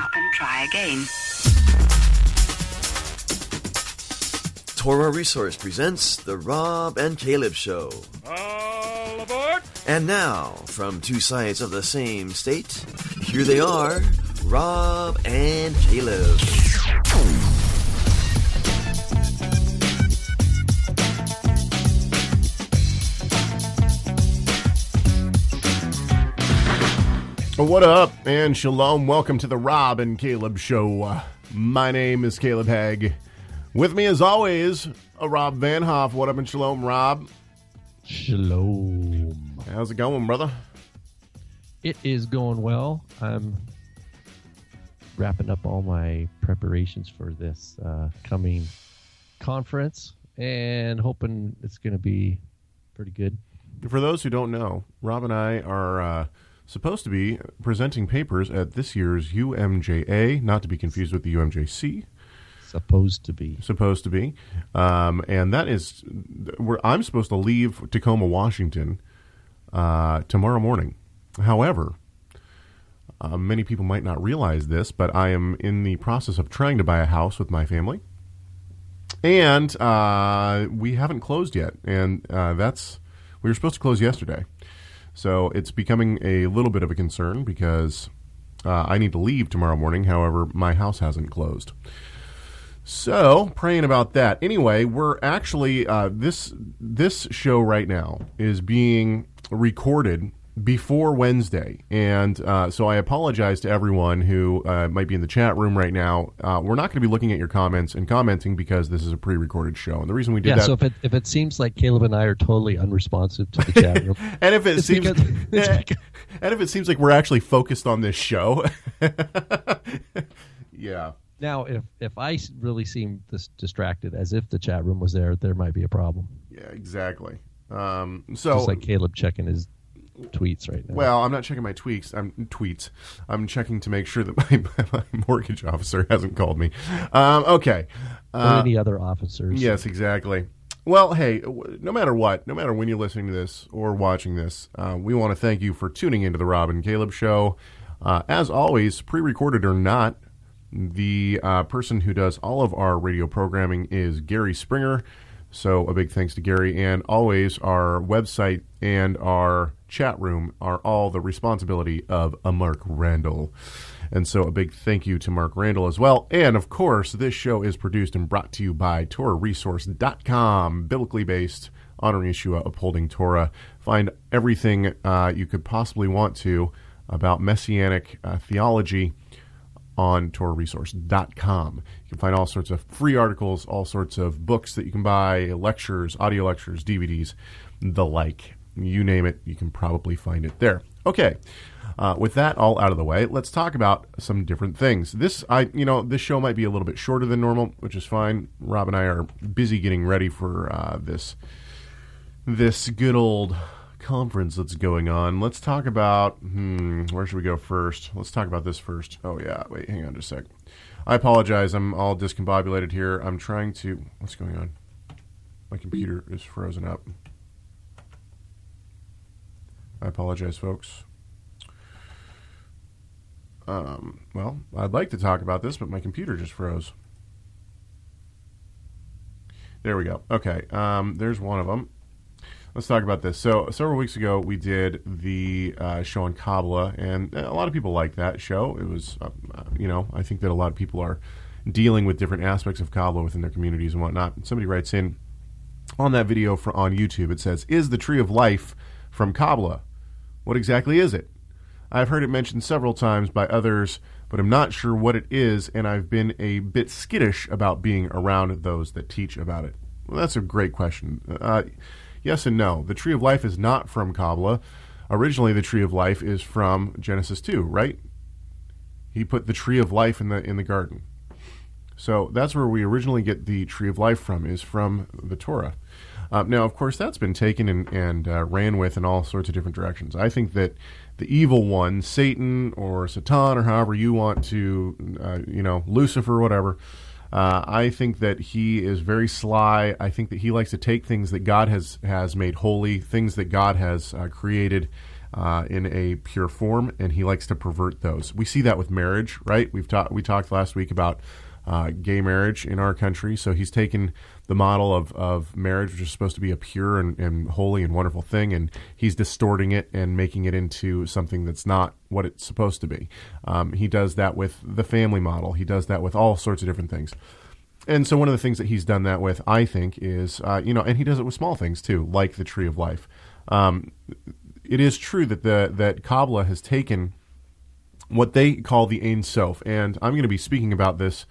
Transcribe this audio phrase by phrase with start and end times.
[0.00, 1.04] up and try again.
[4.76, 7.90] Torah Resource presents The Rob and Caleb Show.
[8.26, 9.62] All aboard!
[9.86, 12.84] And now, from two sides of the same state,
[13.22, 14.00] here they are
[14.44, 16.69] Rob and Caleb.
[27.60, 29.06] What up, and shalom.
[29.06, 31.02] Welcome to the Rob and Caleb Show.
[31.02, 31.20] Uh,
[31.52, 33.12] my name is Caleb Hegg.
[33.74, 34.88] With me, as always,
[35.20, 36.14] a Rob Vanhoff.
[36.14, 37.28] What up, and shalom, Rob?
[38.02, 39.58] Shalom.
[39.70, 40.50] How's it going, brother?
[41.82, 43.04] It is going well.
[43.20, 43.54] I'm
[45.18, 48.66] wrapping up all my preparations for this uh, coming
[49.38, 52.38] conference and hoping it's going to be
[52.94, 53.36] pretty good.
[53.86, 56.26] For those who don't know, Rob and I are uh,
[56.70, 61.34] supposed to be presenting papers at this year's UMJA, not to be confused with the
[61.34, 62.04] UMJC.
[62.68, 63.58] Supposed to be.
[63.60, 64.34] supposed to be,
[64.76, 66.04] um, and that is
[66.58, 69.00] where I'm supposed to leave Tacoma, Washington,
[69.72, 70.94] uh, tomorrow morning.
[71.40, 71.94] However,
[73.20, 76.78] uh, many people might not realize this, but I am in the process of trying
[76.78, 77.98] to buy a house with my family,
[79.24, 83.00] and uh, we haven't closed yet, and uh, that's
[83.42, 84.44] we were supposed to close yesterday,
[85.14, 88.10] so it's becoming a little bit of a concern because
[88.64, 90.04] uh, I need to leave tomorrow morning.
[90.04, 91.72] However, my house hasn't closed.
[92.84, 94.38] So praying about that.
[94.42, 100.32] Anyway, we're actually uh, this this show right now is being recorded
[100.64, 105.26] before Wednesday, and uh, so I apologize to everyone who uh, might be in the
[105.26, 106.32] chat room right now.
[106.42, 109.12] Uh, we're not going to be looking at your comments and commenting because this is
[109.12, 110.66] a pre-recorded show, and the reason we did Yeah, that.
[110.66, 113.80] so if it, if it seems like Caleb and I are totally unresponsive to the
[113.80, 115.96] chat room, and if it seems, because- because-
[116.40, 118.64] and if it seems like we're actually focused on this show,
[120.72, 121.12] yeah.
[121.40, 125.36] now if, if I really seem this distracted as if the chat room was there,
[125.36, 126.28] there might be a problem.
[126.50, 127.38] Yeah, exactly.
[127.70, 129.68] Um, so, Just like Caleb checking his
[130.28, 130.94] tweets right now.
[130.94, 132.14] well, I'm not checking my tweets.
[132.14, 132.90] I'm tweets.
[133.28, 136.70] I'm checking to make sure that my, my mortgage officer hasn't called me.
[137.12, 137.86] Um, okay.
[138.32, 139.60] Uh, any other officers.
[139.62, 140.46] yes, exactly.
[140.84, 141.42] Well, hey,
[141.80, 145.14] no matter what, no matter when you're listening to this or watching this, uh, we
[145.14, 147.56] want to thank you for tuning into the Rob and Caleb Show.
[148.00, 150.16] Uh, as always, pre-recorded or not,
[150.72, 155.02] the uh, person who does all of our radio programming is Gary Springer.
[155.50, 156.82] So a big thanks to Gary.
[156.82, 162.80] And always, our website and our chat room are all the responsibility of a Mark
[162.84, 163.52] Randall.
[164.12, 166.26] And so a big thank you to Mark Randall as well.
[166.30, 171.70] And of course, this show is produced and brought to you by TorahResource.com, biblically based,
[171.98, 173.50] honoring Yeshua, upholding Torah.
[173.78, 176.72] Find everything uh, you could possibly want to
[177.08, 179.12] about messianic uh, theology
[179.98, 181.82] on TorahResource.com.
[182.10, 185.04] You can find all sorts of free articles, all sorts of books that you can
[185.04, 187.34] buy, lectures, audio lectures, DVDs,
[187.80, 188.56] the like.
[188.74, 190.82] You name it, you can probably find it there.
[191.06, 191.36] Okay.
[191.96, 195.12] Uh, with that all out of the way, let's talk about some different things.
[195.12, 197.94] This, I, you know, this show might be a little bit shorter than normal, which
[197.94, 198.48] is fine.
[198.58, 199.22] Rob and I are
[199.54, 201.36] busy getting ready for uh, this
[202.44, 203.54] this good old
[204.00, 205.38] conference that's going on.
[205.38, 208.10] Let's talk about hmm, where should we go first?
[208.14, 209.18] Let's talk about this first.
[209.22, 210.44] Oh yeah, wait, hang on just a sec.
[211.06, 211.74] I apologize.
[211.74, 213.18] I'm all discombobulated here.
[213.18, 214.04] I'm trying to.
[214.18, 214.72] What's going on?
[215.70, 217.02] My computer is frozen up.
[220.02, 221.04] I apologize, folks.
[223.68, 226.92] Um, well, I'd like to talk about this, but my computer just froze.
[229.82, 230.22] There we go.
[230.30, 231.88] Okay, um, there's one of them.
[232.74, 233.36] Let's talk about this.
[233.36, 237.74] So, several weeks ago, we did the uh, show on Kabbalah, and a lot of
[237.74, 238.76] people liked that show.
[238.76, 239.30] It was, uh,
[239.76, 241.18] you know, I think that a lot of people are
[241.68, 244.46] dealing with different aspects of Kabbalah within their communities and whatnot.
[244.46, 245.16] Somebody writes in
[245.98, 248.76] on that video for, on YouTube, it says, Is the tree of life
[249.10, 249.82] from Kabbalah?
[250.44, 251.28] What exactly is it?
[251.90, 255.70] I've heard it mentioned several times by others, but I'm not sure what it is,
[255.70, 259.74] and I've been a bit skittish about being around those that teach about it.
[260.06, 261.20] Well, that's a great question.
[261.40, 261.64] Uh,
[262.22, 262.84] yes and no.
[262.86, 264.60] The tree of life is not from Kabbalah.
[265.10, 267.98] Originally, the tree of life is from Genesis 2, right?
[269.12, 271.02] He put the tree of life in the in the garden.
[272.00, 275.74] So that's where we originally get the tree of life from, is from the Torah.
[276.32, 279.50] Um, now, of course, that's been taken and, and uh, ran with in all sorts
[279.50, 280.16] of different directions.
[280.16, 280.74] I think that
[281.18, 286.40] the evil one, Satan or Satan or however you want to, uh, you know, Lucifer,
[286.40, 286.78] whatever,
[287.32, 289.94] uh, I think that he is very sly.
[290.00, 293.34] I think that he likes to take things that God has has made holy, things
[293.36, 294.88] that God has uh, created,
[295.32, 298.34] uh, in a pure form, and he likes to pervert those.
[298.34, 299.72] We see that with marriage, right?
[299.72, 301.20] We've talked we talked last week about
[301.66, 303.36] uh, gay marriage in our country.
[303.36, 304.12] So he's taken
[304.50, 307.84] the model of, of marriage, which is supposed to be a pure and, and holy
[307.84, 312.26] and wonderful thing, and he's distorting it and making it into something that's not what
[312.26, 313.08] it's supposed to be.
[313.44, 315.52] Um, he does that with the family model.
[315.52, 317.12] He does that with all sorts of different things.
[317.86, 320.60] And so one of the things that he's done that with, I think, is uh,
[320.64, 323.06] you know, and he does it with small things too, like the tree of life.
[323.46, 323.92] Um,
[324.64, 327.12] it is true that the that Kabbalah has taken
[328.08, 331.24] what they call the Ein Sof, and I'm going to be speaking about this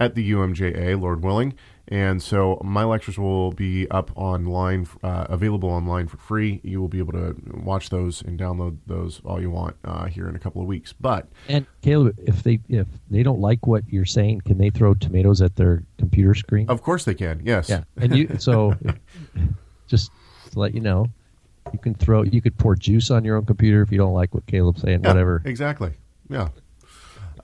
[0.00, 1.54] at the UMJA, Lord willing.
[1.88, 6.60] And so my lectures will be up online, uh, available online for free.
[6.64, 10.28] You will be able to watch those and download those all you want uh, here
[10.28, 10.92] in a couple of weeks.
[10.92, 14.94] But and Caleb, if they if they don't like what you're saying, can they throw
[14.94, 16.68] tomatoes at their computer screen?
[16.68, 17.42] Of course they can.
[17.44, 17.68] Yes.
[17.68, 17.84] Yeah.
[17.96, 18.74] And you so
[19.86, 20.10] just
[20.50, 21.06] to let you know,
[21.72, 24.34] you can throw you could pour juice on your own computer if you don't like
[24.34, 25.02] what Caleb's saying.
[25.04, 25.40] Yeah, whatever.
[25.44, 25.92] Exactly.
[26.28, 26.48] Yeah.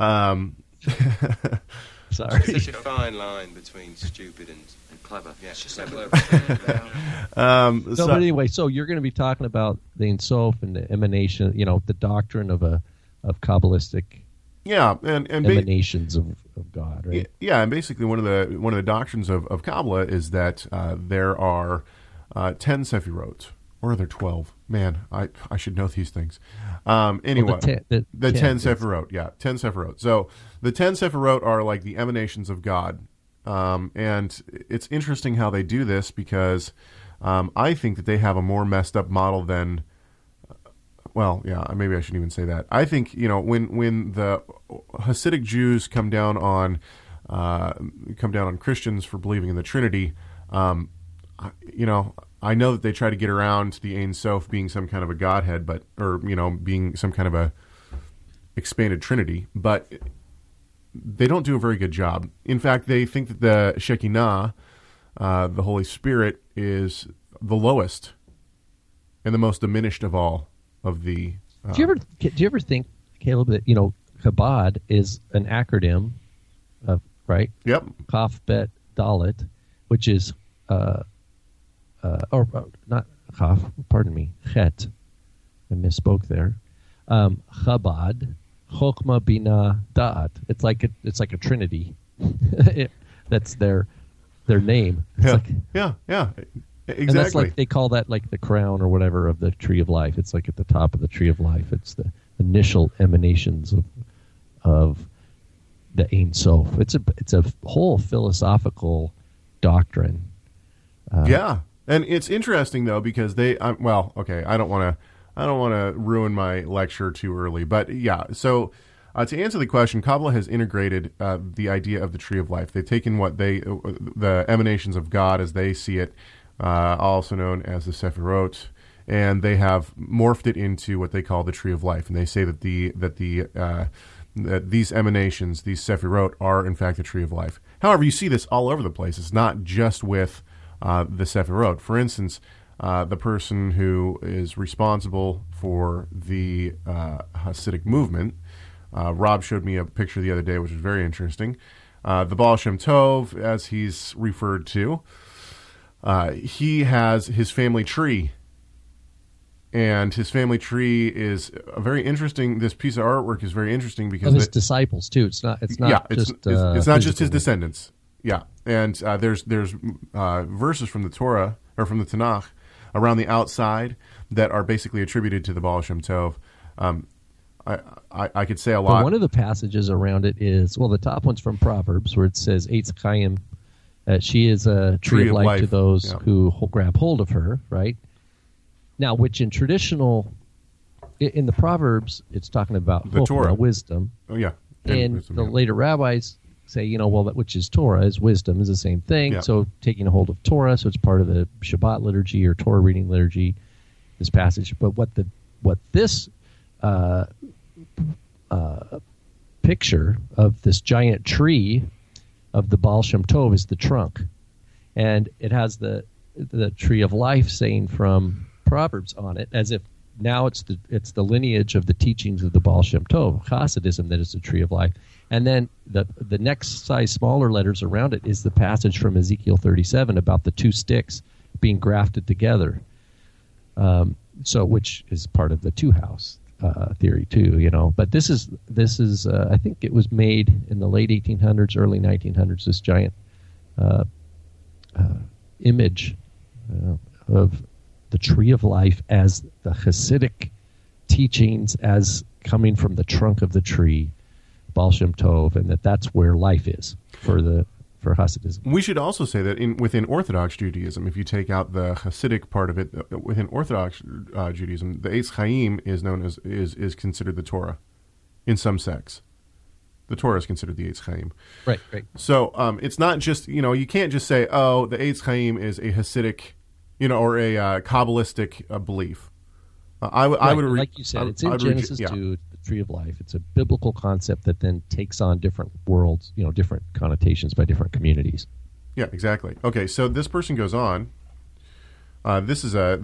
[0.01, 0.57] Um,
[2.13, 2.41] Sorry.
[2.43, 4.59] Such a fine line between stupid and,
[4.91, 5.35] And clever.
[5.43, 6.09] yeah, It's just clever.
[6.09, 6.91] clever.
[7.37, 10.57] um, No, so- but anyway, so you're going to be talking about the Ein Sof
[10.63, 12.83] and the emanation, you know, the doctrine of a
[13.25, 14.05] of kabbalistic
[14.65, 16.27] yeah, and and ba- emanations of,
[16.57, 17.29] of God, right?
[17.41, 20.67] Yeah, and basically one of the one of the doctrines of, of Kabbalah is that
[20.71, 21.83] uh, there are
[22.37, 23.49] uh, ten sefirot,
[23.81, 24.53] or are there twelve?
[24.69, 26.39] Man, I I should know these things.
[26.85, 29.05] Um, anyway, ten- the the ten ten, yes.
[29.11, 30.01] yeah, ten sefirot.
[30.01, 30.29] So
[30.61, 33.07] the ten sefirot are like the emanations of God,
[33.47, 36.73] um, and it's interesting how they do this because
[37.21, 39.85] um, I think that they have a more messed up model than
[41.15, 42.67] well, yeah, maybe I shouldn't even say that.
[42.71, 44.43] I think you know when when the
[44.95, 46.81] Hasidic Jews come down on
[47.29, 47.75] uh,
[48.17, 50.15] come down on Christians for believing in the Trinity,
[50.51, 50.89] um,
[51.73, 54.89] you know, I know that they try to get around the Ain Sof being some
[54.89, 57.53] kind of a Godhead, but or you know being some kind of a
[58.57, 59.93] expanded Trinity, but
[60.95, 62.29] they don't do a very good job.
[62.45, 64.55] In fact, they think that the Shekinah,
[65.17, 67.07] uh, the Holy Spirit, is
[67.41, 68.13] the lowest
[69.25, 70.49] and the most diminished of all
[70.85, 71.35] of the.
[71.65, 72.87] Uh, Do you ever do you ever think,
[73.21, 76.11] Caleb, that you know Chabad is an acronym
[76.87, 77.85] of right Yep.
[78.11, 79.49] Kaf Bet Dalet,
[79.89, 80.33] which is
[80.69, 81.05] uh,
[82.03, 83.07] uh, or uh, not
[83.39, 84.87] Kaf, pardon me, Chet.
[85.71, 86.55] I misspoke there.
[87.09, 88.35] Um, Chabad,
[88.73, 90.31] Chokma Bina Da'at.
[90.49, 91.95] It's like a, it's like a trinity.
[92.19, 92.91] It-
[93.29, 93.87] that's their
[94.47, 95.07] their name.
[95.17, 95.33] It's Yeah.
[95.33, 95.93] like, yeah.
[96.09, 96.31] Yeah.
[96.89, 97.07] Exactly.
[97.07, 99.89] and that's like they call that like the crown or whatever of the tree of
[99.89, 100.19] life.
[100.19, 101.73] It's like at the top of the tree of life.
[101.73, 103.85] It's the initial emanations of
[104.65, 105.07] of
[105.95, 106.79] the Ein Sof.
[106.81, 109.13] It's a it's a whole philosophical
[109.61, 110.25] doctrine.
[111.11, 113.59] Uh, yeah, and it's interesting though because they.
[113.59, 115.03] i well, okay, I don't want to.
[115.37, 118.25] I don't want to ruin my lecture too early, but yeah.
[118.33, 118.71] So
[119.15, 122.51] uh, to answer the question, Kabbalah has integrated uh, the idea of the tree of
[122.51, 122.73] life.
[122.73, 126.15] They've taken what they the emanations of God as they see it,
[126.61, 128.69] uh, also known as the Sephirot.
[129.09, 132.25] And they have morphed it into what they call the tree of life, and they
[132.25, 133.87] say that the that the uh,
[134.37, 137.61] that these emanations, these Sephirot, are in fact the tree of life.
[137.81, 139.19] However, you see this all over the place.
[139.19, 140.43] It's not just with
[140.83, 141.81] uh, the Sephirot.
[141.81, 142.41] For instance,
[142.81, 148.35] uh, the person who is responsible for the uh, Hasidic movement,
[148.95, 151.57] uh, Rob showed me a picture the other day, which was very interesting.
[152.05, 155.01] Uh, the Baal Shem Tov, as he's referred to,
[156.03, 158.33] uh, he has his family tree
[159.73, 162.59] and his family tree is a very interesting.
[162.59, 165.25] This piece of artwork is very interesting because Of his it- disciples too.
[165.27, 165.63] It's not.
[165.63, 166.31] It's not yeah, it's, just.
[166.33, 167.93] it's, uh, it's not just his descendants.
[168.23, 169.75] Yeah, and uh, there's there's
[170.15, 172.47] uh, verses from the Torah or from the Tanakh
[172.95, 173.97] around the outside
[174.31, 176.35] that are basically attributed to the Baal Shem Tov.
[176.79, 177.07] Um,
[177.67, 177.79] I,
[178.11, 179.05] I I could say a But lot.
[179.05, 182.37] one of the passages around it is well, the top one's from Proverbs where it
[182.37, 183.39] says, "Eitz Chaim,
[184.07, 186.19] uh, she is a tree, of life, to those yeah.
[186.19, 187.97] who ho- grab hold of her." Right
[188.99, 190.33] now, which in traditional,
[191.21, 193.55] in the Proverbs, it's talking about The Torah.
[193.55, 194.53] wisdom, oh, yeah,
[194.85, 195.51] and wisdom, the yeah.
[195.51, 196.37] later rabbis
[196.73, 199.35] say, you know, well, that which is Torah is wisdom is the same thing.
[199.35, 199.41] Yeah.
[199.41, 202.81] So taking a hold of Torah, so it's part of the Shabbat liturgy or Torah
[202.81, 203.55] reading liturgy.
[204.19, 205.27] This passage, but what the
[205.63, 206.29] what this
[206.81, 207.25] uh,
[208.51, 209.01] uh,
[209.63, 211.83] picture of this giant tree
[212.55, 214.21] of the Baal Shem Tov is the trunk,
[214.95, 216.05] and it has the
[216.37, 219.83] the tree of life saying from Proverbs on it, as if
[220.21, 224.09] now it's the it's the lineage of the teachings of the Baal Shem Tov, Hasidism,
[224.09, 224.93] that is the tree of life.
[225.33, 229.57] And then the the next size smaller letters around it is the passage from Ezekiel
[229.57, 231.23] 37 about the two sticks
[231.59, 232.83] being grafted together.
[233.79, 237.95] Um, so which is part of the two house uh, theory too, you know.
[237.97, 241.79] But this is this is uh, I think it was made in the late 1800s,
[241.79, 242.67] early 1900s.
[242.67, 243.15] This giant
[243.79, 244.05] uh,
[244.95, 245.15] uh,
[245.61, 246.15] image
[246.71, 246.97] uh,
[247.29, 247.63] of
[248.11, 250.51] the tree of life as the Hasidic
[251.09, 254.11] teachings as coming from the trunk of the tree,
[254.75, 257.67] Baal Shem Tov, and that that's where life is for the
[258.01, 258.61] for Hasidism.
[258.65, 262.51] We should also say that in within Orthodox Judaism, if you take out the Hasidic
[262.51, 264.03] part of it, uh, within Orthodox
[264.35, 267.79] uh, Judaism, the Eitz Chaim is known as is is considered the Torah
[268.47, 269.23] in some sects.
[270.09, 271.33] The Torah is considered the Eitz Chaim.
[271.65, 272.05] Right, right.
[272.17, 275.57] So um, it's not just you know you can't just say oh the Eitz Chaim
[275.57, 276.53] is a Hasidic,
[276.99, 279.31] you know, or a uh, Kabbalistic uh, belief.
[280.03, 281.69] Uh, I, w- I Right, would re- like you said, I- it's in I'd re-
[281.71, 282.09] Genesis yeah.
[282.09, 283.17] 2, the tree of life.
[283.21, 287.65] It's a biblical concept that then takes on different worlds, you know, different connotations by
[287.65, 288.47] different communities.
[288.97, 289.57] Yeah, exactly.
[289.65, 291.11] Okay, so this person goes on.
[292.25, 293.03] Uh, this is a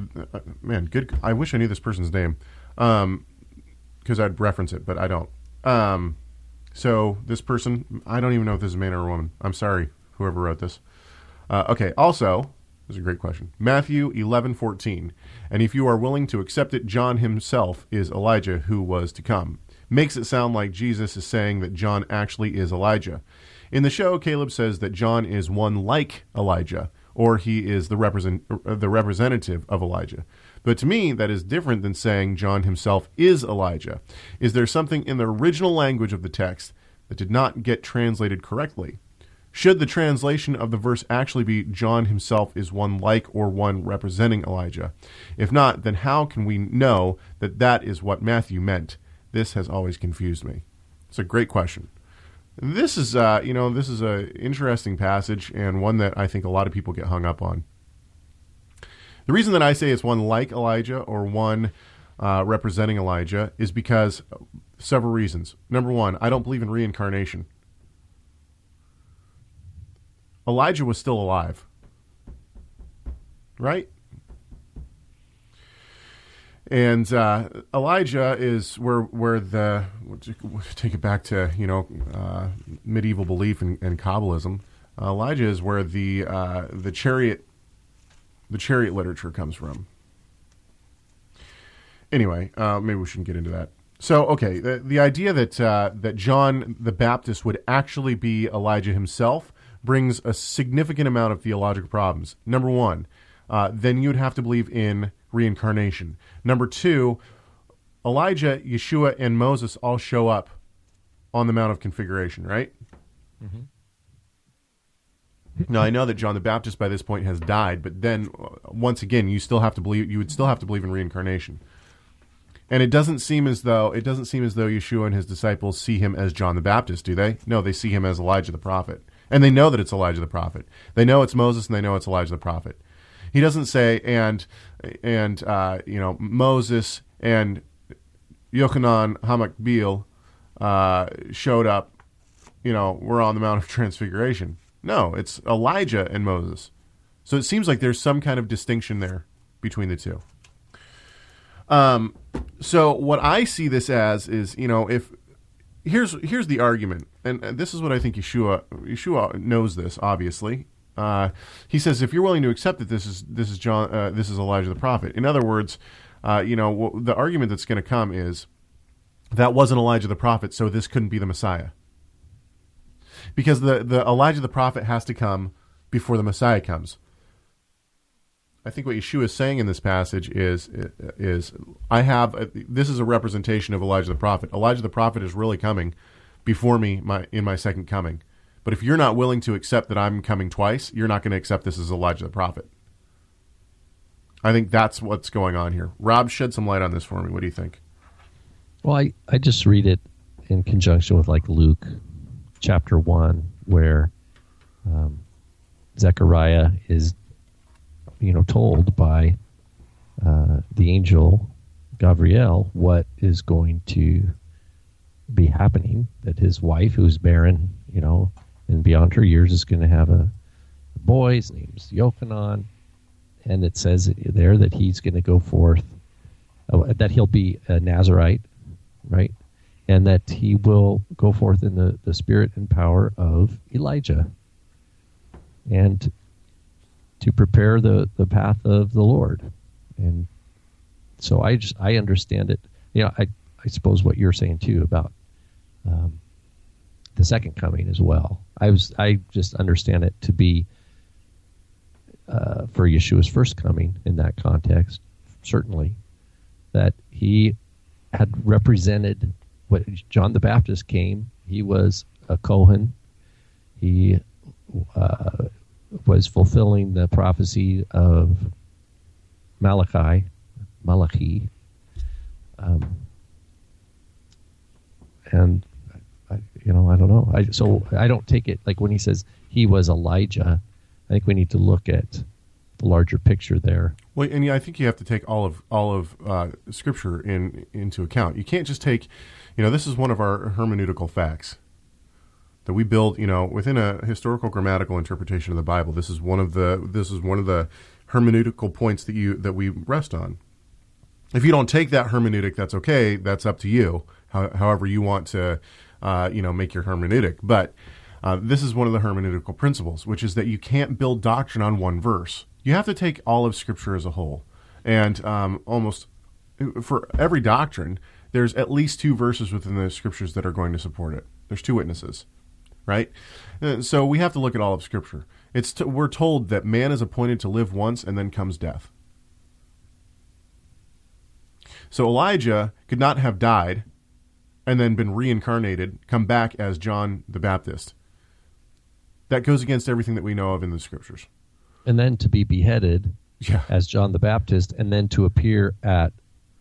[0.63, 0.85] man.
[0.85, 1.19] Good.
[1.23, 2.37] I wish I knew this person's name,
[2.77, 5.29] because I'd reference it, but I don't.
[5.65, 6.17] Um,
[6.73, 9.33] so this person, I don't even know if this is a man or a woman.
[9.41, 10.79] I'm sorry, whoever wrote this.
[11.51, 11.93] Uh, okay.
[11.97, 12.55] Also,
[12.89, 13.53] this is a great question.
[13.59, 15.13] Matthew eleven fourteen,
[15.51, 19.23] and if you are willing to accept it, John himself is Elijah who was to
[19.23, 19.61] come.
[19.91, 23.23] Makes it sound like Jesus is saying that John actually is Elijah.
[23.71, 27.97] In the show, Caleb says that John is one like Elijah, or he is the
[27.99, 30.25] represent uh, the representative of Elijah.
[30.63, 34.01] But to me, that is different than saying John himself is Elijah.
[34.41, 36.73] Is there something in the original language of the text
[37.09, 38.99] that did not get translated correctly?
[39.59, 43.83] Should the translation of the verse actually be John himself is one like or one
[43.83, 44.93] representing Elijah?
[45.37, 48.99] If not, then how can we know that that is what Matthew meant?
[49.33, 50.63] This has always confused me.
[51.09, 51.89] It's a great question.
[52.55, 56.45] This is, uh, you know, this is an interesting passage and one that I think
[56.45, 57.65] a lot of people get hung up on.
[59.27, 61.73] The reason that I say it's one like Elijah or one
[62.21, 64.23] uh, representing Elijah is because
[64.79, 65.57] several reasons.
[65.69, 67.47] Number one, I don't believe in reincarnation.
[70.49, 71.67] Elijah was still alive,
[73.59, 73.89] right?
[76.71, 79.85] And uh, Elijah is where where the
[80.75, 82.49] take it back to you know uh,
[82.85, 84.61] medieval belief and, and Kabbalism.
[85.01, 87.45] Uh, Elijah is where the uh, the chariot
[88.51, 89.87] the chariot literature comes from.
[92.11, 93.69] Anyway, uh, maybe we shouldn't get into that.
[93.99, 98.93] So, okay, the, the idea that uh, that John the Baptist would actually be Elijah
[98.93, 99.53] himself
[99.89, 102.37] brings a significant amount of theological problems.
[102.45, 103.07] Number one,
[103.49, 106.19] uh, then you'd have to believe in reincarnation.
[106.45, 107.19] Number two,
[108.05, 110.51] Elijah, Yeshua, and Moses all show up
[111.33, 112.71] on the Mount of Configuration, right?
[115.71, 118.57] Now I know that John the Baptist by this point has died, but then uh,
[118.67, 120.11] once again, you still have to believe.
[120.11, 121.61] You would still have to believe in reincarnation.
[122.69, 125.81] And it doesn't seem as though it doesn't seem as though Yeshua and his disciples
[125.81, 127.39] see him as John the Baptist, do they?
[127.47, 130.27] No, they see him as Elijah the prophet, and they know that it's Elijah the
[130.27, 130.67] prophet.
[130.95, 132.81] They know it's Moses, and they know it's Elijah the prophet.
[133.33, 134.47] He doesn't say and
[135.03, 137.63] and uh, you know Moses and
[138.53, 140.05] Yochanan Hamatbil
[140.61, 142.03] uh, showed up.
[142.65, 144.59] You know, we're on the Mount of Transfiguration.
[144.83, 146.71] No, it's Elijah and Moses.
[147.25, 149.27] So it seems like there's some kind of distinction there
[149.61, 150.21] between the two.
[151.69, 152.15] Um,
[152.61, 155.13] so what I see this as is, you know, if
[155.89, 160.67] here's here's the argument, and this is what I think Yeshua Yeshua knows this obviously.
[160.97, 161.31] Uh,
[161.69, 164.31] he says if you're willing to accept that this is this is John uh, this
[164.31, 165.13] is Elijah the prophet.
[165.15, 165.79] In other words,
[166.25, 168.47] uh, you know, the argument that's going to come is
[169.31, 171.69] that wasn't Elijah the prophet, so this couldn't be the Messiah.
[173.35, 175.53] Because the the Elijah the prophet has to come
[175.91, 176.99] before the Messiah comes.
[178.69, 180.69] I think what Yeshua is saying in this passage is
[181.19, 181.53] is
[181.91, 184.53] I have a, this is a representation of Elijah the prophet.
[184.53, 185.95] Elijah the prophet is really coming
[186.45, 188.21] before me my in my second coming.
[188.65, 191.39] But if you're not willing to accept that I'm coming twice, you're not going to
[191.39, 192.69] accept this as Elijah the prophet.
[194.45, 195.93] I think that's what's going on here.
[195.99, 197.33] Rob, shed some light on this for me.
[197.33, 197.81] What do you think?
[198.83, 199.99] Well, I, I just read it
[200.51, 201.87] in conjunction with like Luke
[202.61, 204.13] chapter 1, where
[204.85, 205.21] um,
[205.99, 207.15] Zechariah is,
[208.21, 209.37] you know, told by
[210.25, 211.49] uh, the angel
[211.99, 214.23] Gabriel what is going to
[215.35, 218.31] be happening, that his wife, who's barren, you know,
[218.69, 220.29] and beyond her years, is going to have a
[220.97, 221.37] boy.
[221.37, 222.65] His name's Yochanan.
[223.45, 225.85] And it says there that he's going to go forth,
[226.73, 228.43] uh, that he'll be a Nazarite,
[229.09, 229.33] right?
[229.89, 234.31] And that he will go forth in the, the spirit and power of Elijah.
[235.71, 236.13] And
[237.21, 239.43] to prepare the, the path of the Lord.
[239.97, 240.27] And
[241.19, 242.61] so I just I understand it.
[242.93, 243.29] You know, I
[243.65, 245.13] I suppose what you're saying too about
[245.87, 246.21] um,
[247.17, 248.41] the second coming as well.
[248.61, 250.65] I was I just understand it to be
[252.29, 255.01] uh, for Yeshua's first coming in that context,
[255.43, 255.95] certainly
[256.73, 257.57] that he
[258.13, 259.33] had represented
[259.69, 261.31] what John the Baptist came.
[261.47, 262.93] He was a Kohen.
[263.81, 264.21] He
[264.95, 265.47] uh,
[266.07, 268.37] was fulfilling the prophecy of
[269.61, 270.25] Malachi,
[270.85, 271.49] Malachi,
[272.59, 272.97] um,
[275.31, 275.67] and
[276.31, 277.31] I, you know I don't know.
[277.35, 280.61] I, so I don't take it like when he says he was Elijah.
[281.09, 282.23] I think we need to look at
[282.79, 283.97] the larger picture there.
[284.15, 287.21] Well, and yeah, I think you have to take all of all of uh, Scripture
[287.21, 288.37] in into account.
[288.37, 289.09] You can't just take,
[289.57, 291.57] you know, this is one of our hermeneutical facts
[292.69, 293.19] that we build.
[293.19, 296.89] You know, within a historical grammatical interpretation of the Bible, this is one of the
[296.93, 297.69] this is one of the
[298.11, 300.39] hermeneutical points that you that we rest on.
[301.35, 303.17] If you don't take that hermeneutic, that's okay.
[303.17, 304.05] That's up to you.
[304.29, 305.61] How, however, you want to,
[306.01, 307.39] uh, you know, make your hermeneutic.
[307.43, 307.75] But
[308.23, 311.63] uh, this is one of the hermeneutical principles, which is that you can't build doctrine
[311.63, 314.45] on one verse you have to take all of Scripture as a whole,
[314.85, 316.07] and um, almost
[316.83, 317.99] for every doctrine,
[318.33, 321.25] there's at least two verses within the Scriptures that are going to support it.
[321.49, 322.27] There's two witnesses,
[322.89, 323.13] right?
[323.63, 325.27] Uh, so we have to look at all of Scripture.
[325.55, 328.91] It's t- we're told that man is appointed to live once, and then comes death.
[331.91, 333.85] So Elijah could not have died
[334.67, 337.95] and then been reincarnated, come back as John the Baptist.
[339.29, 341.27] That goes against everything that we know of in the scriptures
[341.89, 343.63] and then to be beheaded yeah.
[343.71, 346.13] as John the Baptist, and then to appear at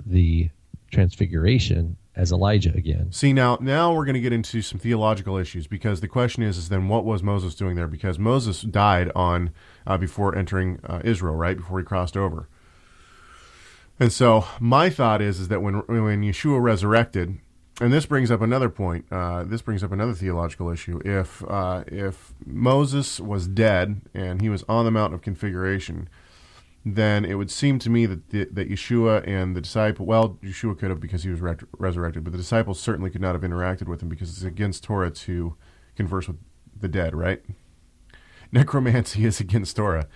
[0.06, 0.50] the
[0.90, 3.12] Transfiguration as Elijah again.
[3.12, 6.58] See now, now we're going to get into some theological issues because the question is,
[6.58, 7.88] is then what was Moses doing there?
[7.88, 9.52] Because Moses died on
[9.86, 12.50] uh, before entering uh, Israel, right before he crossed over.
[14.00, 17.38] And so my thought is, is that when when Yeshua resurrected,
[17.80, 19.06] and this brings up another point.
[19.12, 21.00] Uh, this brings up another theological issue.
[21.06, 26.10] If uh, if Moses was dead and he was on the mountain of configuration,
[26.96, 30.78] then it would seem to me that the, that Yeshua and the disciple, well, Yeshua
[30.78, 33.88] could have because he was re- resurrected, but the disciples certainly could not have interacted
[33.88, 35.56] with him because it's against Torah to
[35.96, 36.38] converse with
[36.80, 37.44] the dead, right?
[38.52, 40.08] Necromancy is against Torah.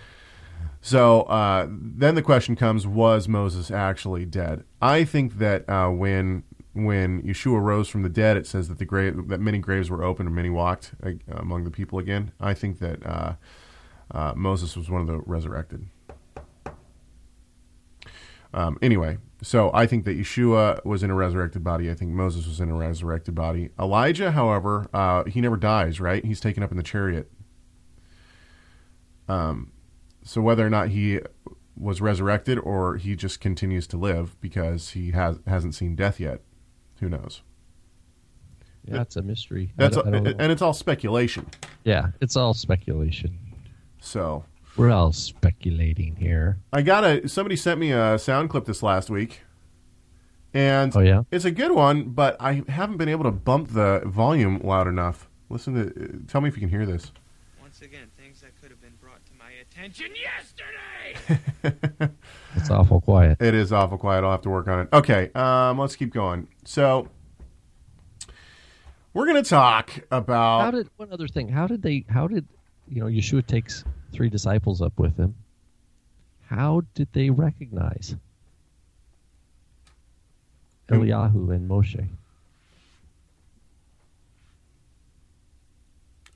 [0.80, 4.64] So uh, then the question comes: Was Moses actually dead?
[4.82, 8.86] I think that uh, when when Yeshua rose from the dead, it says that the
[8.86, 12.32] grave that many graves were opened and many walked uh, among the people again.
[12.40, 13.34] I think that uh,
[14.12, 15.88] uh, Moses was one of the resurrected.
[18.54, 21.90] Um, anyway, so I think that Yeshua was in a resurrected body.
[21.90, 23.70] I think Moses was in a resurrected body.
[23.80, 26.00] Elijah, however, uh, he never dies.
[26.00, 26.24] Right?
[26.24, 27.32] He's taken up in the chariot.
[29.28, 29.72] Um,
[30.24, 31.22] so whether or not he
[31.78, 36.42] was resurrected or he just continues to live because he has hasn't seen death yet
[37.02, 37.42] who knows?
[38.86, 39.74] Yeah, that's a mystery.
[39.76, 41.48] That's and it's all speculation.
[41.84, 43.38] Yeah, it's all speculation.
[44.00, 44.46] So
[44.78, 46.60] we're all speculating here.
[46.72, 49.42] I got a somebody sent me a sound clip this last week,
[50.54, 54.02] and oh yeah, it's a good one, but I haven't been able to bump the
[54.06, 55.30] volume loud enough.
[55.50, 57.12] Listen to, tell me if you can hear this.
[57.62, 62.12] Once again, things that could have been brought to my attention yesterday.
[62.56, 63.42] It's awful quiet.
[63.42, 64.24] It is awful quiet.
[64.24, 64.90] I'll have to work on it.
[64.92, 66.48] Okay, um, let's keep going.
[66.66, 67.08] So
[69.14, 71.48] we're going to talk about how did one other thing.
[71.48, 72.06] How did they?
[72.10, 72.46] How did
[72.90, 75.36] you know Yeshua takes three disciples up with him?
[76.48, 78.16] How did they recognize
[80.90, 82.08] Eliyahu and Moshe?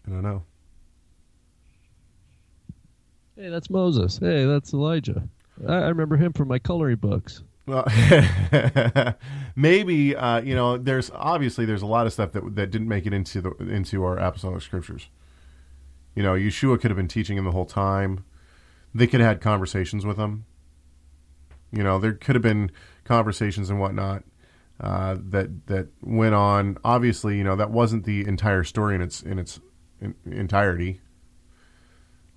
[0.08, 0.44] I don't know.
[3.36, 4.18] Hey, that's Moses.
[4.18, 5.28] Hey, that's Elijah.
[5.68, 7.44] I remember him from my coloring books.
[7.66, 7.86] Well,
[9.56, 10.78] maybe uh, you know.
[10.78, 14.04] There's obviously there's a lot of stuff that that didn't make it into the into
[14.04, 15.10] our apostolic scriptures.
[16.16, 18.24] You know, Yeshua could have been teaching him the whole time.
[18.94, 20.46] They could have had conversations with him.
[21.72, 22.72] You know, there could have been
[23.04, 24.24] conversations and whatnot
[24.80, 26.78] uh, that that went on.
[26.84, 29.60] Obviously, you know that wasn't the entire story in its in its
[30.02, 31.02] in, entirety.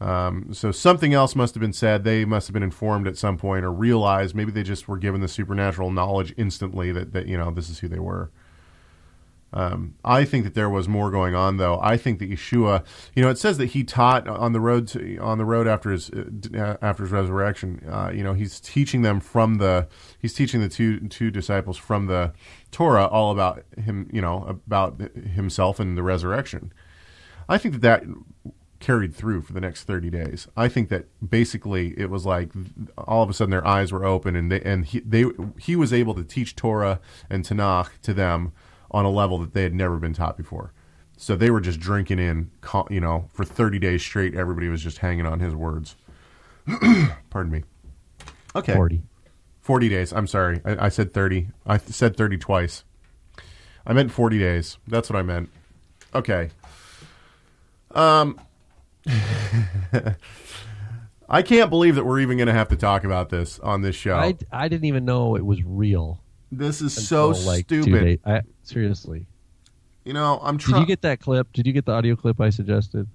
[0.00, 2.04] Um, so something else must have been said.
[2.04, 5.20] They must have been informed at some point or realized maybe they just were given
[5.20, 8.30] the supernatural knowledge instantly that, that you know this is who they were.
[9.52, 11.80] Um, I think that there was more going on, though.
[11.80, 12.84] I think that Yeshua,
[13.14, 15.90] you know, it says that he taught on the road to, on the road after
[15.90, 17.82] his uh, after his resurrection.
[17.90, 22.06] Uh, you know, he's teaching them from the he's teaching the two two disciples from
[22.06, 22.32] the
[22.70, 25.00] Torah all about him, you know, about
[25.34, 26.72] himself and the resurrection.
[27.48, 28.04] I think that that
[28.80, 30.46] carried through for the next 30 days.
[30.56, 32.50] I think that basically it was like
[32.96, 35.24] all of a sudden their eyes were open and they and he they
[35.58, 38.52] he was able to teach Torah and Tanakh to them
[38.90, 40.72] on a level that they had never been taught before.
[41.16, 42.50] So they were just drinking in,
[42.90, 45.96] you know, for 30 days straight everybody was just hanging on his words.
[47.30, 47.64] Pardon me.
[48.54, 48.74] Okay.
[48.74, 49.02] 40.
[49.60, 50.12] 40 days.
[50.12, 50.60] I'm sorry.
[50.64, 51.48] I, I said 30.
[51.66, 52.84] I th- said 30 twice.
[53.86, 54.78] I meant 40 days.
[54.86, 55.50] That's what I meant.
[56.14, 56.50] Okay.
[57.90, 58.40] Um
[61.28, 63.94] I can't believe that we're even going to have to talk about this on this
[63.94, 64.16] show.
[64.16, 66.22] I, I didn't even know it was real.
[66.50, 68.20] This is so like, stupid.
[68.24, 69.26] I, seriously.
[70.04, 70.80] You know, I'm trying.
[70.80, 71.52] Did you get that clip?
[71.52, 73.06] Did you get the audio clip I suggested?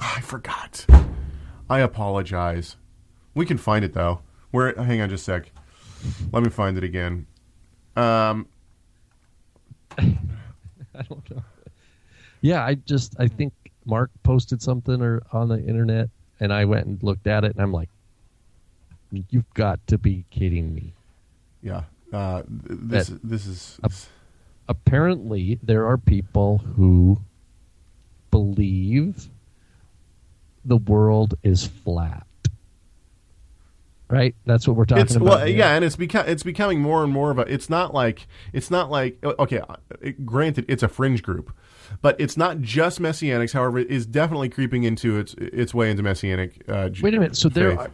[0.00, 0.86] I forgot.
[1.68, 2.76] I apologize.
[3.34, 4.20] We can find it though.
[4.50, 5.50] Where hang on just a sec.
[6.32, 7.26] Let me find it again.
[7.96, 8.46] Um
[9.98, 11.42] I don't know.
[12.40, 13.52] Yeah, I just I think
[13.84, 17.60] Mark posted something or on the internet, and I went and looked at it, and
[17.60, 17.90] I'm like,
[19.10, 20.94] "You've got to be kidding me!"
[21.62, 21.82] yeah.
[22.12, 23.80] Uh th- this That- this is
[24.68, 27.20] Apparently, there are people who
[28.30, 29.28] believe
[30.64, 32.24] the world is flat.
[34.08, 34.34] Right?
[34.44, 35.28] That's what we're talking it's about.
[35.28, 35.56] well, here.
[35.56, 37.42] yeah, and it's become it's becoming more and more of a.
[37.42, 39.58] It's not like it's not like okay.
[39.60, 39.76] uh,
[40.24, 41.52] granted, it's a fringe group,
[42.02, 43.52] but it's not just messianics.
[43.52, 46.62] However, it is definitely creeping into its its way into messianic.
[46.68, 47.36] Uh, Wait a minute.
[47.36, 47.90] So there are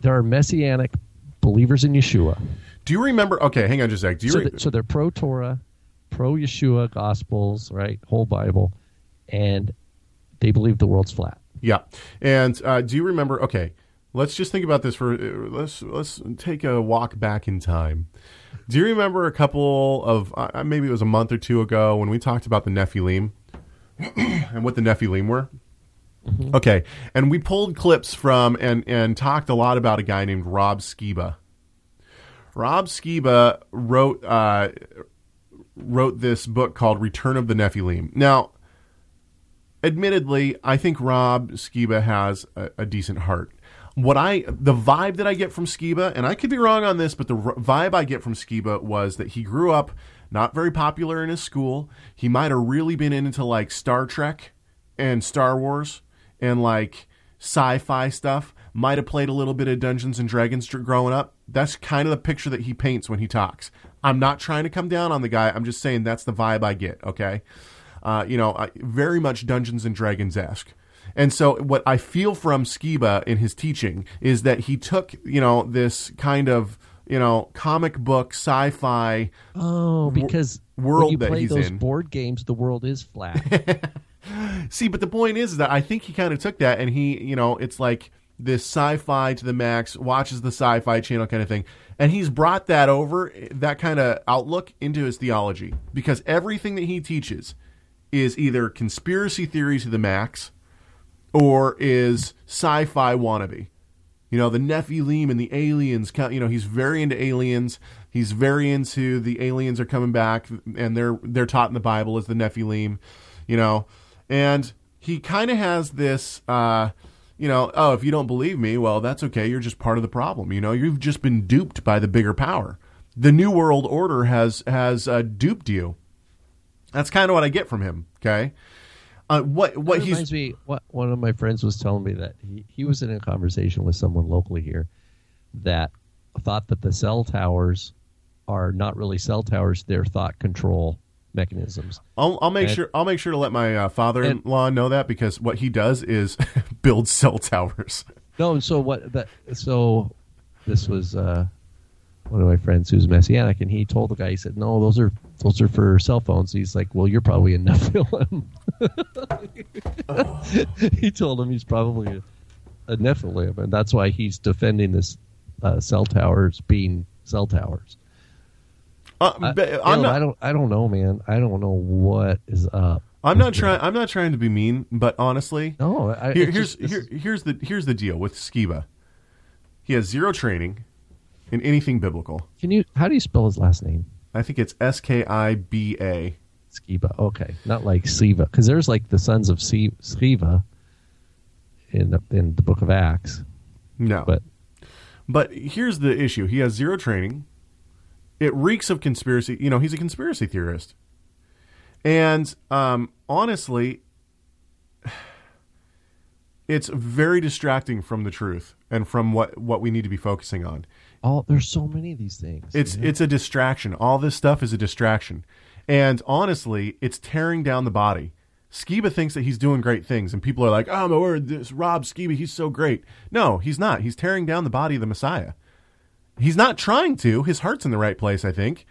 [0.00, 0.92] there are messianic
[1.40, 2.40] believers in Yeshua.
[2.90, 3.40] Do you remember?
[3.40, 4.18] Okay, hang on just a sec.
[4.18, 5.60] Do you so, re- that, so they're pro Torah,
[6.10, 8.00] pro Yeshua Gospels, right?
[8.08, 8.72] Whole Bible,
[9.28, 9.72] and
[10.40, 11.38] they believe the world's flat.
[11.60, 11.82] Yeah,
[12.20, 13.40] and uh, do you remember?
[13.44, 13.74] Okay,
[14.12, 18.08] let's just think about this for uh, let's let's take a walk back in time.
[18.68, 21.94] Do you remember a couple of uh, maybe it was a month or two ago
[21.96, 23.30] when we talked about the Nephilim
[24.16, 25.48] and what the Nephilim were?
[26.54, 26.82] Okay,
[27.14, 30.80] and we pulled clips from and and talked a lot about a guy named Rob
[30.80, 31.36] Skiba.
[32.60, 34.68] Rob Skiba wrote uh,
[35.76, 38.14] wrote this book called Return of the Nephilim.
[38.14, 38.50] Now,
[39.82, 43.52] admittedly, I think Rob Skiba has a, a decent heart.
[43.94, 46.98] What I the vibe that I get from Skiba, and I could be wrong on
[46.98, 49.92] this, but the r- vibe I get from Skiba was that he grew up
[50.30, 51.88] not very popular in his school.
[52.14, 54.52] He might have really been into like Star Trek
[54.98, 56.02] and Star Wars
[56.42, 58.54] and like sci-fi stuff.
[58.74, 61.34] Might have played a little bit of Dungeons and Dragons growing up.
[61.52, 63.70] That's kind of the picture that he paints when he talks.
[64.02, 65.50] I'm not trying to come down on the guy.
[65.50, 67.00] I'm just saying that's the vibe I get.
[67.04, 67.42] Okay,
[68.02, 70.72] uh, you know, I, very much Dungeons and Dragons esque.
[71.16, 75.40] And so, what I feel from Skiba in his teaching is that he took, you
[75.40, 81.28] know, this kind of, you know, comic book sci-fi Oh, because world when you that
[81.28, 81.78] play he's those in.
[81.78, 83.90] board games, the world is flat.
[84.70, 87.20] See, but the point is that I think he kind of took that and he,
[87.22, 88.12] you know, it's like
[88.44, 91.64] this sci-fi to the max, watches the sci-fi channel kind of thing,
[91.98, 96.84] and he's brought that over that kind of outlook into his theology because everything that
[96.84, 97.54] he teaches
[98.10, 100.50] is either conspiracy theory to the max
[101.32, 103.68] or is sci-fi wannabe.
[104.30, 106.12] You know, the Nephilim and the aliens.
[106.16, 107.80] You know, he's very into aliens.
[108.08, 112.16] He's very into the aliens are coming back, and they're they're taught in the Bible
[112.16, 112.98] as the Nephilim.
[113.48, 113.86] You know,
[114.28, 116.42] and he kind of has this.
[116.46, 116.90] Uh,
[117.40, 119.46] you know, oh, if you don't believe me, well, that's okay.
[119.46, 120.52] You're just part of the problem.
[120.52, 122.78] You know, you've just been duped by the bigger power.
[123.16, 125.96] The New World Order has has uh, duped you.
[126.92, 128.04] That's kind of what I get from him.
[128.20, 128.52] Okay,
[129.30, 130.52] uh, what what he's reminds me.
[130.66, 133.84] What one of my friends was telling me that he, he was in a conversation
[133.84, 134.90] with someone locally here
[135.62, 135.92] that
[136.42, 137.94] thought that the cell towers
[138.48, 140.98] are not really cell towers; they're thought control
[141.34, 142.00] mechanisms.
[142.18, 145.08] I'll, I'll make And- sure I'll make sure to let my uh, father-in-law know that
[145.08, 146.36] because what he does is
[146.82, 148.04] build cell towers.
[148.38, 149.12] No, and so what?
[149.12, 150.10] That so
[150.66, 151.44] this was uh,
[152.30, 154.98] one of my friends who's messianic, and he told the guy, he said, "No, those
[154.98, 158.44] are those are for cell phones." He's like, "Well, you're probably a Nephilim."
[161.00, 162.22] he told him he's probably a,
[162.92, 165.18] a Nephilim, and that's why he's defending this
[165.62, 167.98] uh, cell towers being cell towers.
[169.20, 170.06] Uh, I, Caleb, not.
[170.14, 170.36] I don't.
[170.40, 171.20] I don't know, man.
[171.28, 173.02] I don't know what is up.
[173.22, 173.78] I'm not trying.
[173.82, 177.42] I'm not trying to be mean, but honestly, No, I, here, here's just- here, here's
[177.42, 178.84] the here's the deal with Skiba.
[179.82, 180.84] He has zero training
[181.50, 182.48] in anything biblical.
[182.60, 182.84] Can you?
[182.96, 184.06] How do you spell his last name?
[184.32, 186.36] I think it's S K I B A.
[186.72, 187.18] Skiba.
[187.18, 190.62] Okay, not like Sceva, because there's like the sons of Sceva
[191.90, 193.42] in the, in the Book of Acts.
[193.98, 194.42] No, But
[195.28, 197.44] But here's the issue: he has zero training.
[198.40, 199.58] It reeks of conspiracy.
[199.60, 200.94] You know, he's a conspiracy theorist.
[202.04, 204.00] And um, honestly,
[206.68, 210.64] it's very distracting from the truth and from what what we need to be focusing
[210.64, 210.86] on.
[211.22, 212.74] All there's so many of these things.
[212.74, 213.08] It's you know?
[213.08, 213.94] it's a distraction.
[213.94, 215.44] All this stuff is a distraction,
[215.86, 218.32] and honestly, it's tearing down the body.
[218.72, 221.72] Skiba thinks that he's doing great things, and people are like, "Oh my word, this
[221.72, 224.00] Rob Skiba, he's so great." No, he's not.
[224.00, 225.52] He's tearing down the body of the Messiah.
[226.38, 227.42] He's not trying to.
[227.42, 228.86] His heart's in the right place, I think.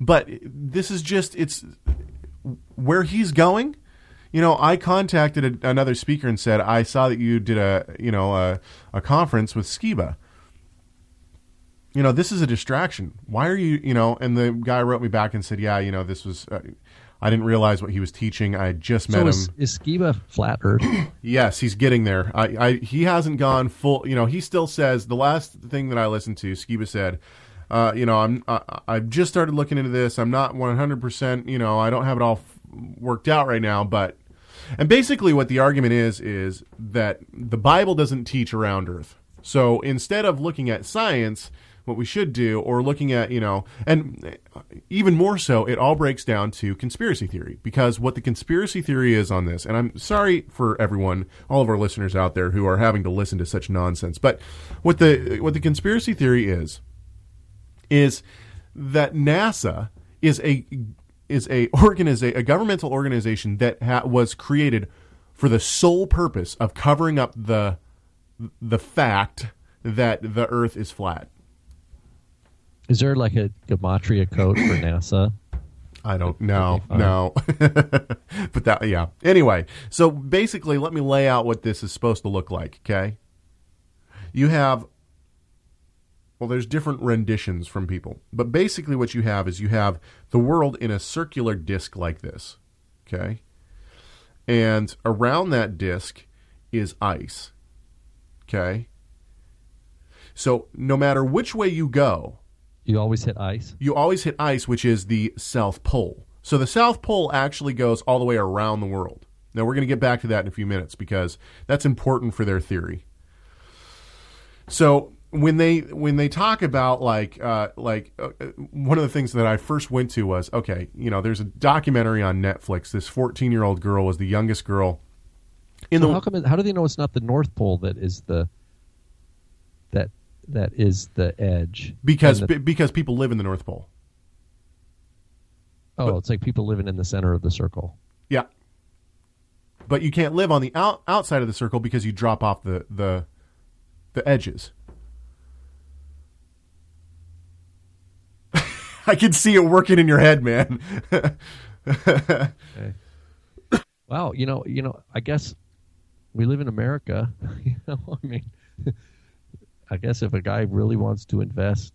[0.00, 1.64] But this is just it's
[2.74, 3.76] where he's going.
[4.32, 7.94] You know, I contacted a, another speaker and said, "I saw that you did a
[7.98, 8.60] you know a,
[8.92, 10.16] a conference with Skiba."
[11.94, 13.12] you know, this is a distraction.
[13.26, 14.18] Why are you, you know?
[14.20, 16.60] And the guy wrote me back and said, yeah, you know, this was, uh,
[17.24, 18.54] I didn't realize what he was teaching.
[18.54, 19.28] I had just met so him.
[19.28, 20.82] is, is Skiba flat Earth?
[21.22, 22.30] Yes, he's getting there.
[22.34, 24.04] I, I, he hasn't gone full.
[24.06, 27.18] You know, he still says the last thing that I listened to, Skiba said,
[27.70, 30.18] uh, you know, I'm, I, I've just started looking into this.
[30.18, 31.00] I'm not 100.
[31.00, 32.58] percent You know, I don't have it all f-
[33.00, 34.18] worked out right now, but.
[34.78, 39.16] And basically, what the argument is is that the Bible doesn't teach around Earth.
[39.40, 41.50] So instead of looking at science,
[41.84, 44.38] what we should do, or looking at, you know, and
[44.88, 47.58] even more so, it all breaks down to conspiracy theory.
[47.62, 51.68] Because what the conspiracy theory is on this, and I'm sorry for everyone, all of
[51.68, 54.40] our listeners out there who are having to listen to such nonsense, but
[54.82, 56.80] what the what the conspiracy theory is,
[57.90, 58.22] is
[58.74, 59.90] that NASA
[60.22, 60.66] is a
[61.28, 64.88] is a organiza- a governmental organization that ha- was created
[65.32, 67.76] for the sole purpose of covering up the
[68.60, 69.46] the fact
[69.82, 71.28] that the Earth is flat.
[72.88, 75.32] Is there like a gematria code for NASA?
[76.04, 76.82] I don't know.
[76.90, 77.32] No.
[77.58, 79.06] but that yeah.
[79.22, 83.16] Anyway, so basically let me lay out what this is supposed to look like, okay?
[84.32, 84.86] You have
[86.38, 88.20] well there's different renditions from people.
[88.32, 89.98] But basically what you have is you have
[90.30, 92.58] the world in a circular disc like this,
[93.06, 93.40] okay?
[94.46, 96.26] And around that disc
[96.70, 97.52] is ice.
[98.46, 98.88] Okay?
[100.34, 102.40] So no matter which way you go,
[102.84, 103.76] You always hit ice.
[103.78, 106.26] you always hit ice, which is the South Pole.
[106.42, 109.26] So the South Pole actually goes all the way around the world.
[109.54, 112.34] Now we're going to get back to that in a few minutes because that's important
[112.34, 113.06] for their theory.
[114.68, 119.08] So when they when they talk about like uh, like uh, uh, one of the
[119.08, 122.90] things that I first went to was okay, you know, there's a documentary on Netflix.
[122.90, 125.00] This 14 year old girl was the youngest girl
[125.90, 126.34] in So the how come?
[126.34, 128.48] It, how do they know it's not the North Pole that is the
[129.92, 130.10] that
[130.48, 131.94] that is the edge?
[132.04, 133.88] because the- be- because people live in the North Pole.
[135.98, 137.96] oh, it's like people living in the center of the circle.
[138.28, 138.44] Yeah.
[139.86, 142.62] But you can't live on the out, outside of the circle because you drop off
[142.62, 143.26] the the
[144.14, 144.72] the edges.
[149.06, 150.80] I can see it working in your head, man.
[154.06, 155.54] Wow, you know, you know, I guess
[156.34, 157.32] we live in America.
[157.64, 158.44] You know, I mean,
[159.94, 161.94] I guess if a guy really wants to invest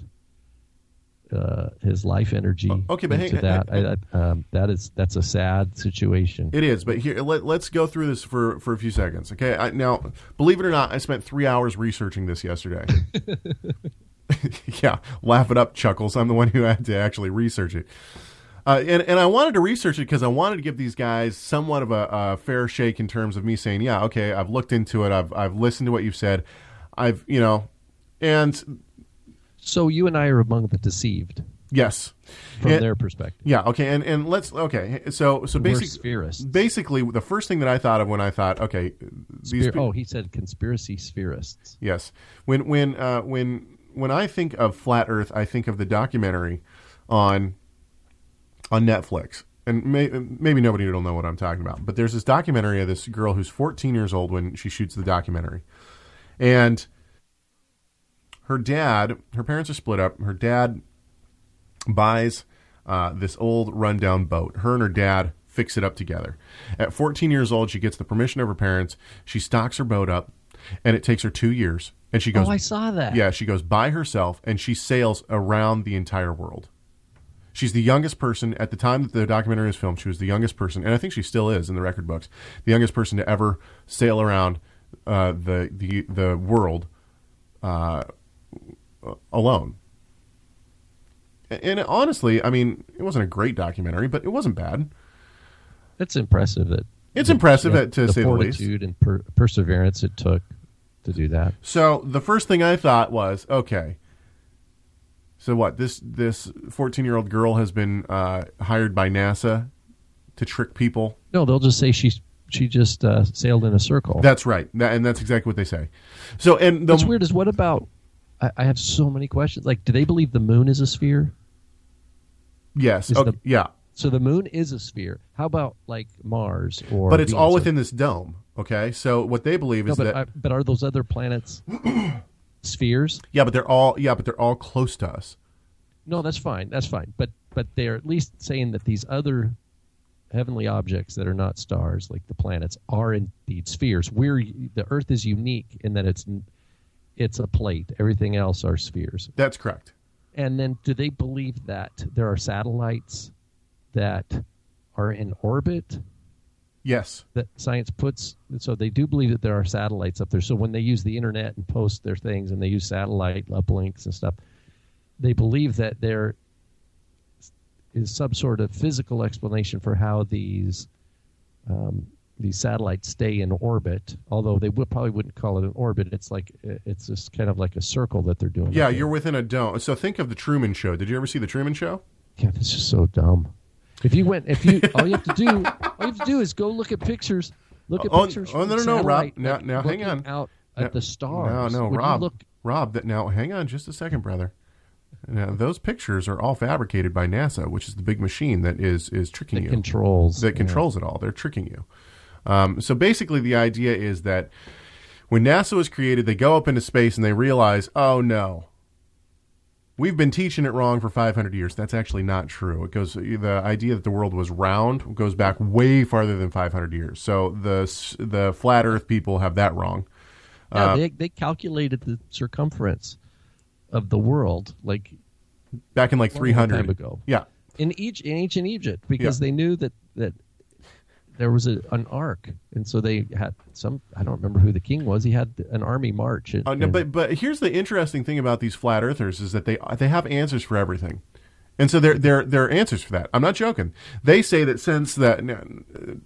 [1.33, 4.69] uh, his life energy Oh, okay, but into hang- that, hang- I, I, um, that
[4.69, 6.49] is that's a sad situation.
[6.53, 9.55] it is, but here let, let's go through this for for a few seconds, okay?
[9.55, 12.85] I, now, believe it or not, I spent three hours researching this yesterday.
[14.81, 16.15] yeah, laugh it up, chuckles.
[16.15, 17.85] I'm the one who had to actually research it.
[18.65, 21.35] Uh, and, and I wanted to research it because I wanted to give these guys
[21.35, 24.71] somewhat of a, a fair shake in terms of me saying, yeah, okay, I've looked
[24.71, 26.43] into it, I've I've listened to what you've said,
[26.97, 27.67] I've you know,
[28.21, 28.81] and
[29.57, 32.13] So you and I are among the deceived yes,
[32.61, 33.41] from And- their perspective.
[33.43, 36.13] yeah, okay, and and let's okay, so so basically,
[36.49, 38.93] basically the first thing that I thought of when I thought, okay,
[39.43, 41.77] these Spher- pe- oh, he said conspiracy spherists.
[41.79, 42.11] Yes.
[42.45, 46.61] When when uh, when when I think of flat Earth, I think of the documentary
[47.09, 47.55] on
[48.71, 49.43] on Netflix.
[49.67, 51.85] And may, maybe nobody will know what I'm talking about.
[51.85, 55.03] But there's this documentary of this girl who's 14 years old when she shoots the
[55.03, 55.61] documentary,
[56.39, 56.87] and
[58.49, 60.19] her dad, her parents are split up.
[60.19, 60.81] Her dad
[61.87, 62.45] buys
[62.85, 64.57] uh, this old rundown boat.
[64.57, 66.35] Her and her dad fix it up together.
[66.79, 68.97] At 14 years old, she gets the permission of her parents.
[69.23, 70.31] She stocks her boat up,
[70.83, 71.91] and it takes her two years.
[72.11, 73.15] And she goes, oh, I saw that.
[73.15, 76.69] yeah, she goes by herself, and she sails around the entire world.
[77.53, 79.99] She's the youngest person at the time that the documentary was filmed.
[79.99, 82.29] She was the youngest person, and I think she still is in the record books,
[82.65, 84.59] the youngest person to ever sail around
[85.05, 86.87] uh, the the the world
[87.61, 88.03] uh,
[89.31, 89.75] alone.
[91.49, 94.89] And honestly, I mean, it wasn't a great documentary, but it wasn't bad.
[95.97, 98.59] It's impressive that It's impressive, uh, to the say the least.
[98.59, 100.43] fortitude and per- perseverance it took
[101.05, 101.55] to do that.
[101.61, 103.97] So the first thing I thought was, okay,
[105.39, 105.77] so what?
[105.77, 109.69] This this fourteen year old girl has been uh, hired by NASA
[110.35, 111.17] to trick people.
[111.33, 112.11] No, they'll just say she
[112.49, 114.19] she just uh, sailed in a circle.
[114.21, 115.89] That's right, That- and that's exactly what they say.
[116.37, 117.87] So, and the What's weird is what about?
[118.41, 119.65] I, I have so many questions.
[119.65, 121.31] Like, do they believe the moon is a sphere?
[122.75, 125.19] yes, Is okay, the- yeah, So the moon is a sphere.
[125.33, 127.09] How about like Mars or?
[127.09, 127.53] but it's all Venus?
[127.55, 128.35] within this dome.
[128.57, 131.61] Okay, so what they believe No, is but that I, but are those other planets
[132.63, 133.21] spheres?
[133.31, 135.37] yeah, but they're all yeah, but they're all close to us.
[136.05, 136.69] No, that's fine.
[136.69, 137.13] That's fine.
[137.17, 139.51] But but they're at least saying that these other
[140.31, 144.11] heavenly objects that are not stars, like the planets, are indeed spheres.
[144.11, 144.43] We're
[144.75, 146.25] the Earth is unique in that it's
[147.19, 147.91] it's a plate.
[147.99, 149.29] Everything else are spheres.
[149.35, 149.93] That's correct.
[150.33, 153.31] And then, do they believe that there are satellites
[153.93, 154.43] that
[154.95, 155.99] are in orbit
[156.83, 158.37] Yes, that science puts?
[158.57, 160.41] So they do believe that there are satellites up there.
[160.41, 164.05] So when they use the internet and post their things, and they use satellite uplinks
[164.05, 164.35] and stuff,
[165.19, 166.35] they believe that there
[167.93, 170.87] is some sort of physical explanation for how these
[171.69, 172.07] um,
[172.39, 174.15] these satellites stay in orbit.
[174.31, 176.09] Although they would probably wouldn't call it an orbit.
[176.13, 178.71] It's like it's just kind of like a circle that they're doing.
[178.71, 178.91] yeah, there.
[178.97, 179.79] you're within a dome.
[179.79, 180.95] So think of the Truman Show.
[180.95, 182.01] Did you ever see the Truman Show?
[182.37, 183.53] Yeah, this is so dumb.
[184.03, 186.39] If you went, if you, all you have to do, all you have to do
[186.39, 187.51] is go look at pictures.
[187.89, 188.51] Look at Oh, pictures.
[188.53, 189.31] oh, no, no, no, Rob.
[189.35, 190.23] Now- now, hang on.
[190.25, 191.73] Out No, at the stars.
[191.73, 192.21] No, no, Rob.
[192.21, 194.53] Look, Rob, that now hang on just a second, brother.
[195.27, 199.09] Now, those pictures are all fabricated by NASA, which is the big machine that is
[199.09, 199.69] is tricking you.
[199.69, 200.39] controls.
[200.41, 201.17] that controls it all.
[201.19, 201.83] They're tricking you.
[202.45, 204.49] Um, so basically, the idea is that
[205.27, 208.65] when NASA was created, they go up into space and they realize, oh no,
[209.97, 211.75] we've been teaching it wrong for 500 years.
[211.75, 212.83] That's actually not true.
[212.85, 216.93] It goes the idea that the world was round goes back way farther than 500
[216.93, 217.21] years.
[217.21, 217.81] So the
[218.19, 220.07] the flat Earth people have that wrong.
[220.73, 223.17] Yeah, Uh, they they calculated the circumference
[223.91, 225.11] of the world like
[225.93, 227.19] Back in like 300 ago.
[227.27, 227.43] Yeah.
[227.77, 229.45] in each in ancient Egypt because Yeah.
[229.47, 230.33] they knew that that
[231.39, 234.01] there was a, an ark, and so they had some.
[234.15, 235.23] I don't remember who the king was.
[235.23, 236.53] He had an army march.
[236.53, 239.51] And, Uh, no, and- but but here's the interesting thing about these flat earthers is
[239.53, 241.21] that they they have answers for everything,
[241.79, 243.29] and so there there there are answers for that.
[243.33, 243.93] I'm not joking.
[244.23, 245.39] They say that since that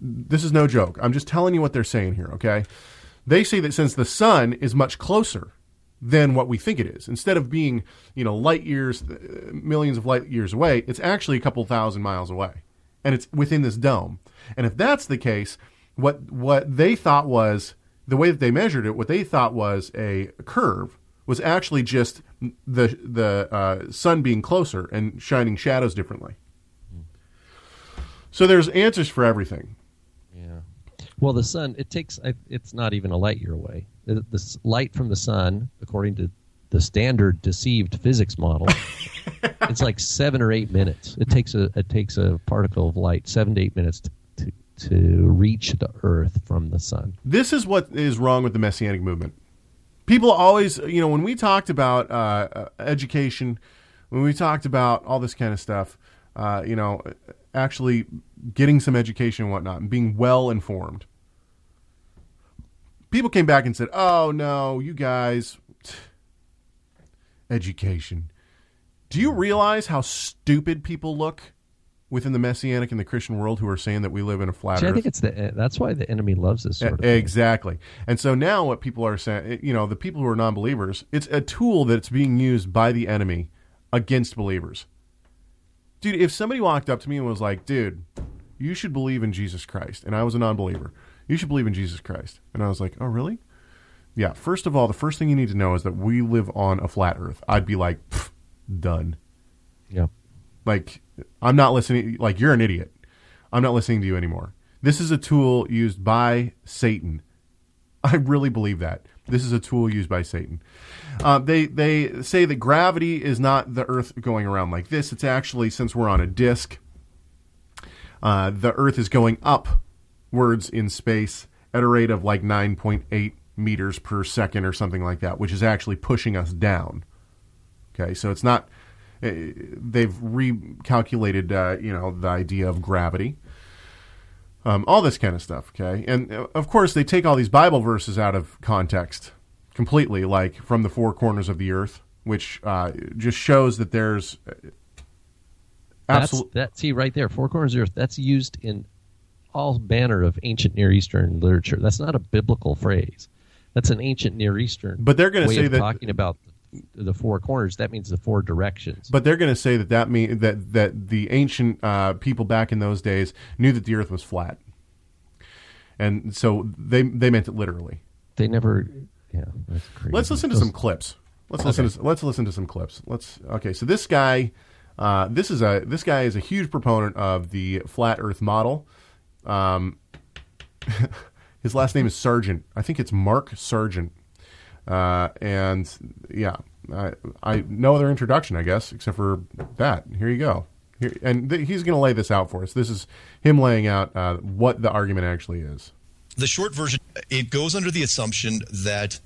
[0.01, 0.97] this is no joke.
[1.01, 2.29] I'm just telling you what they're saying here.
[2.33, 2.63] Okay,
[3.25, 5.53] they say that since the sun is much closer
[6.01, 7.83] than what we think it is, instead of being
[8.15, 9.15] you know light years, uh,
[9.53, 12.63] millions of light years away, it's actually a couple thousand miles away,
[13.03, 14.19] and it's within this dome.
[14.55, 15.57] And if that's the case,
[15.95, 17.75] what what they thought was
[18.07, 22.21] the way that they measured it, what they thought was a curve was actually just
[22.67, 26.35] the the uh, sun being closer and shining shadows differently.
[28.31, 29.75] So there's answers for everything.
[30.35, 30.61] Yeah.
[31.19, 33.85] Well, the sun it takes it's not even a light year away.
[34.05, 36.31] The, the light from the sun, according to
[36.71, 38.67] the standard deceived physics model,
[39.43, 41.17] it's like seven or eight minutes.
[41.19, 44.11] It takes a it takes a particle of light seven to eight minutes to
[44.77, 47.15] to, reach the Earth from the sun.
[47.23, 49.33] This is what is wrong with the messianic movement.
[50.05, 53.59] People always, you know, when we talked about uh, uh, education,
[54.09, 55.97] when we talked about all this kind of stuff,
[56.35, 57.01] uh, you know,
[57.53, 58.05] actually
[58.53, 61.05] getting some education and whatnot and being well informed,
[63.11, 65.57] people came back and said, "Oh no, you guys,
[67.49, 68.31] education.
[69.13, 71.53] Do you realize how stupid people look
[72.09, 74.53] within the messianic and the Christian world who are saying that we live in a
[74.53, 74.89] flat earth?
[74.89, 77.15] I think it's the eh, that's why the enemy loves this sort of thing.
[77.15, 77.77] Exactly.
[78.07, 81.05] And so now what people are saying, eh, you know, the people who are non-believers,
[81.11, 83.51] it's a tool that's being used by the enemy
[83.91, 84.87] against believers.
[86.01, 88.03] Dude, if somebody walked up to me and was like, "Dude,
[88.57, 90.91] you should believe in Jesus Christ," and I was a non-believer,
[91.27, 93.37] you should believe in Jesus Christ, and I was like, "Oh, really?"
[94.15, 94.33] Yeah.
[94.33, 96.79] First of all, the first thing you need to know is that we live on
[96.79, 97.43] a flat Earth.
[97.47, 98.31] I'd be like, "Pfft,
[98.79, 99.15] done.
[99.89, 100.07] Yeah.
[100.65, 101.01] Like,
[101.41, 102.17] I'm not listening.
[102.19, 102.93] Like, you're an idiot.
[103.51, 104.53] I'm not listening to you anymore.
[104.81, 107.21] This is a tool used by Satan.
[108.03, 109.05] I really believe that.
[109.27, 110.61] This is a tool used by Satan.
[111.23, 115.13] Uh, they they say that gravity is not the Earth going around like this.
[115.13, 116.79] It's actually since we're on a disk,
[118.21, 123.99] uh, the Earth is going upwards in space at a rate of like 9.8 meters
[123.99, 127.05] per second or something like that, which is actually pushing us down.
[127.97, 128.67] Okay, so it's not.
[129.21, 129.31] Uh,
[129.77, 133.37] they've recalculated, uh, you know, the idea of gravity,
[134.65, 135.71] um, all this kind of stuff.
[135.79, 139.31] Okay, and uh, of course they take all these Bible verses out of context
[139.73, 144.37] completely, like from the four corners of the earth, which uh, just shows that there's
[146.07, 146.53] That's absolute.
[146.53, 146.77] that.
[146.77, 147.91] See right there, four corners of the earth.
[147.95, 148.85] That's used in
[149.53, 151.77] all manner of ancient Near Eastern literature.
[151.77, 153.29] That's not a biblical phrase.
[153.73, 154.97] That's an ancient Near Eastern.
[154.99, 156.37] But they're gonna say of that- talking about
[156.95, 157.77] the four corners.
[157.77, 159.09] That means the four directions.
[159.09, 162.71] But they're going to say that that mean that that the ancient uh, people back
[162.71, 164.57] in those days knew that the Earth was flat,
[165.99, 168.01] and so they they meant it literally.
[168.35, 168.87] They never.
[169.33, 170.13] Yeah, that's crazy.
[170.13, 171.15] Let's listen to some clips.
[171.49, 171.89] Let's listen.
[171.89, 173.01] To, let's listen to some clips.
[173.05, 173.39] Let's.
[173.49, 174.51] Okay, so this guy,
[174.97, 178.87] uh, this is a this guy is a huge proponent of the flat Earth model.
[179.45, 179.99] Um,
[181.63, 182.65] his last name is Sargent.
[182.75, 184.11] I think it's Mark Sargent.
[184.87, 185.89] Uh, and
[186.33, 186.57] yeah,
[186.93, 189.41] I, I no other introduction, I guess, except for
[189.77, 190.05] that.
[190.17, 190.65] Here you go.
[190.99, 192.73] Here, and th- he's going to lay this out for us.
[192.73, 193.07] This is
[193.41, 195.91] him laying out uh, what the argument actually is.
[196.37, 199.19] the short version it goes under the assumption that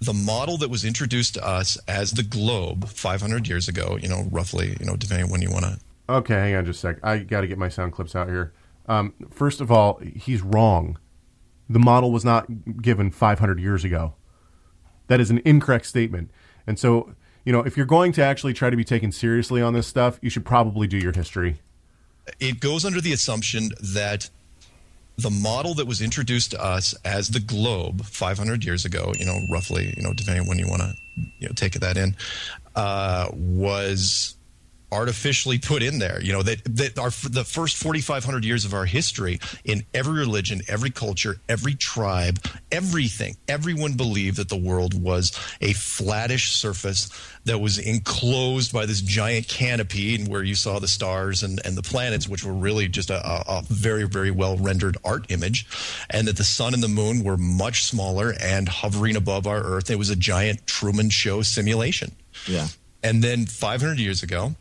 [0.00, 4.26] the model that was introduced to us as the globe 500 years ago you know
[4.30, 6.96] roughly you know depending on when you want to Okay, hang on just a sec.
[7.04, 8.52] I got to get my sound clips out here.
[8.86, 10.98] Um, first of all, he's wrong.
[11.68, 12.46] The model was not
[12.80, 14.14] given 500 years ago.
[15.08, 16.30] That is an incorrect statement.
[16.66, 19.72] And so, you know, if you're going to actually try to be taken seriously on
[19.72, 21.60] this stuff, you should probably do your history.
[22.40, 24.28] it goes under the assumption that
[25.18, 29.38] the model that was introduced to us as the globe 500 years ago, you know,
[29.50, 30.94] roughly, you know, depending on when you want to,
[31.38, 32.14] you know, take that in,
[32.74, 34.35] uh, was
[34.92, 36.20] artificially put in there.
[36.22, 40.62] You know that that our the first 4,500 years of our history in every religion,
[40.68, 47.10] every culture, every tribe, everything, everyone believed that the world was a flattish surface
[47.44, 51.76] that was enclosed by this giant canopy, and where you saw the stars and, and
[51.76, 55.66] the planets, which were really just a, a, a very very well rendered art image,
[56.10, 59.90] and that the sun and the moon were much smaller and hovering above our Earth.
[59.90, 62.12] It was a giant Truman Show simulation.
[62.46, 62.68] Yeah.
[63.02, 64.54] And then 500 years ago,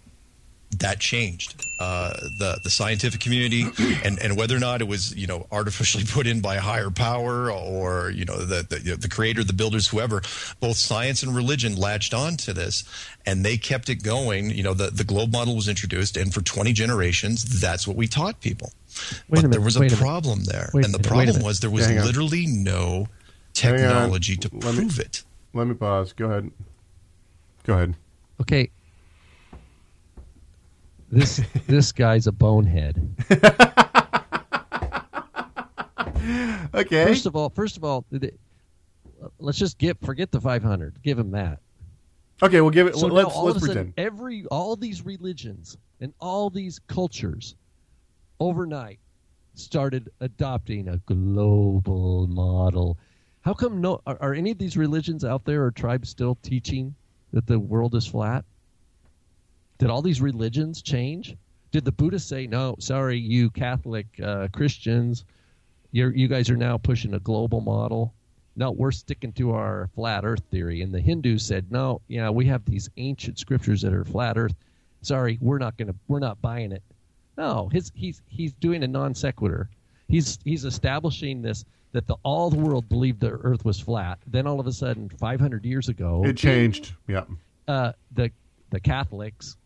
[0.80, 1.62] that changed.
[1.80, 3.66] Uh, the the scientific community,
[4.06, 6.90] and, and whether or not it was you know artificially put in by a higher
[6.90, 10.22] power or you know the the, you know, the creator, the builders, whoever,
[10.62, 12.84] both science and religion latched on to this,
[13.26, 14.50] and they kept it going.
[14.52, 18.08] You know the the globe model was introduced, and for 20 generations, that's what we
[18.08, 18.72] taught people.
[18.96, 20.02] Wait but minute, there was a wait a minute.
[20.02, 22.06] problem there, Wait and the minute, problem was there was Hang on.
[22.06, 23.08] literally no
[23.54, 25.24] technology to Let me- prove it.
[25.54, 26.14] Let me pause.
[26.14, 26.52] Go ahead.
[27.64, 27.96] Go ahead.
[28.42, 28.70] Okay.
[31.16, 33.16] This this guy's a bonehead.
[36.74, 37.06] Okay.
[37.06, 38.06] First of all, first of all,
[39.40, 41.02] let's just get forget the 500.
[41.04, 41.60] Give him that.
[42.44, 42.98] okay, we'll give it.
[42.98, 47.56] So let's all let's a sudden, every all these religions and all these cultures
[48.42, 49.00] overnight
[49.54, 52.98] started adopting a global model.
[53.40, 56.94] How come no are, are any of these religions out there or tribes still teaching
[57.32, 58.44] that the world is flat?
[59.78, 61.36] Did all these religions change?
[61.72, 62.76] Did the Buddhists say no?
[62.80, 65.26] Sorry, you Catholic uh, Christians,
[65.92, 68.14] you're, you guys are now pushing a global model.
[68.56, 70.82] No, we're sticking to our flat Earth theory.
[70.82, 74.56] And the Hindus said, no, yeah, we have these ancient scriptures that are flat Earth.
[75.02, 76.82] Sorry, we're not gonna, we're not buying it.
[77.38, 79.70] No, his, he's he's doing a non sequitur.
[80.08, 84.20] He's he's establishing this that the all the world believed the Earth was flat.
[84.26, 86.94] Then all of a sudden, 500 years ago, It changed.
[87.10, 87.26] Yeah.
[87.68, 88.32] uh, the
[88.70, 89.58] the Catholics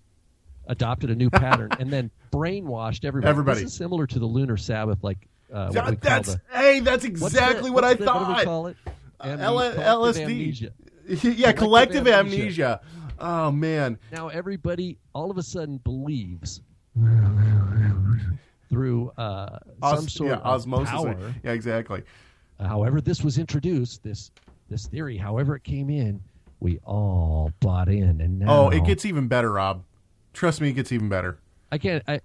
[0.69, 3.29] adopted a new pattern and then brainwashed everybody.
[3.29, 3.61] Everybody.
[3.63, 6.79] This is similar to the lunar Sabbath, like uh, what we call that's the hey,
[6.79, 8.27] that's exactly what I thought.
[8.27, 8.77] What do we call it?
[9.19, 10.21] Amne- L- LSD.
[10.23, 10.71] amnesia.
[11.07, 11.57] yeah, collective,
[12.03, 12.39] Collective amnesia.
[12.39, 12.81] amnesia.
[13.19, 13.97] Oh man.
[14.13, 16.61] Now everybody all of a sudden believes
[18.69, 20.89] through uh, Os- some sort yeah, of osmosis.
[20.89, 21.33] power.
[21.43, 22.03] Yeah, exactly.
[22.59, 24.31] However, this was introduced, this
[24.69, 26.21] this theory, however it came in,
[26.59, 29.83] we all bought in, and now Oh, it gets even better, Rob.
[30.33, 31.39] Trust me, it gets even better.
[31.71, 32.03] I can't.
[32.07, 32.21] I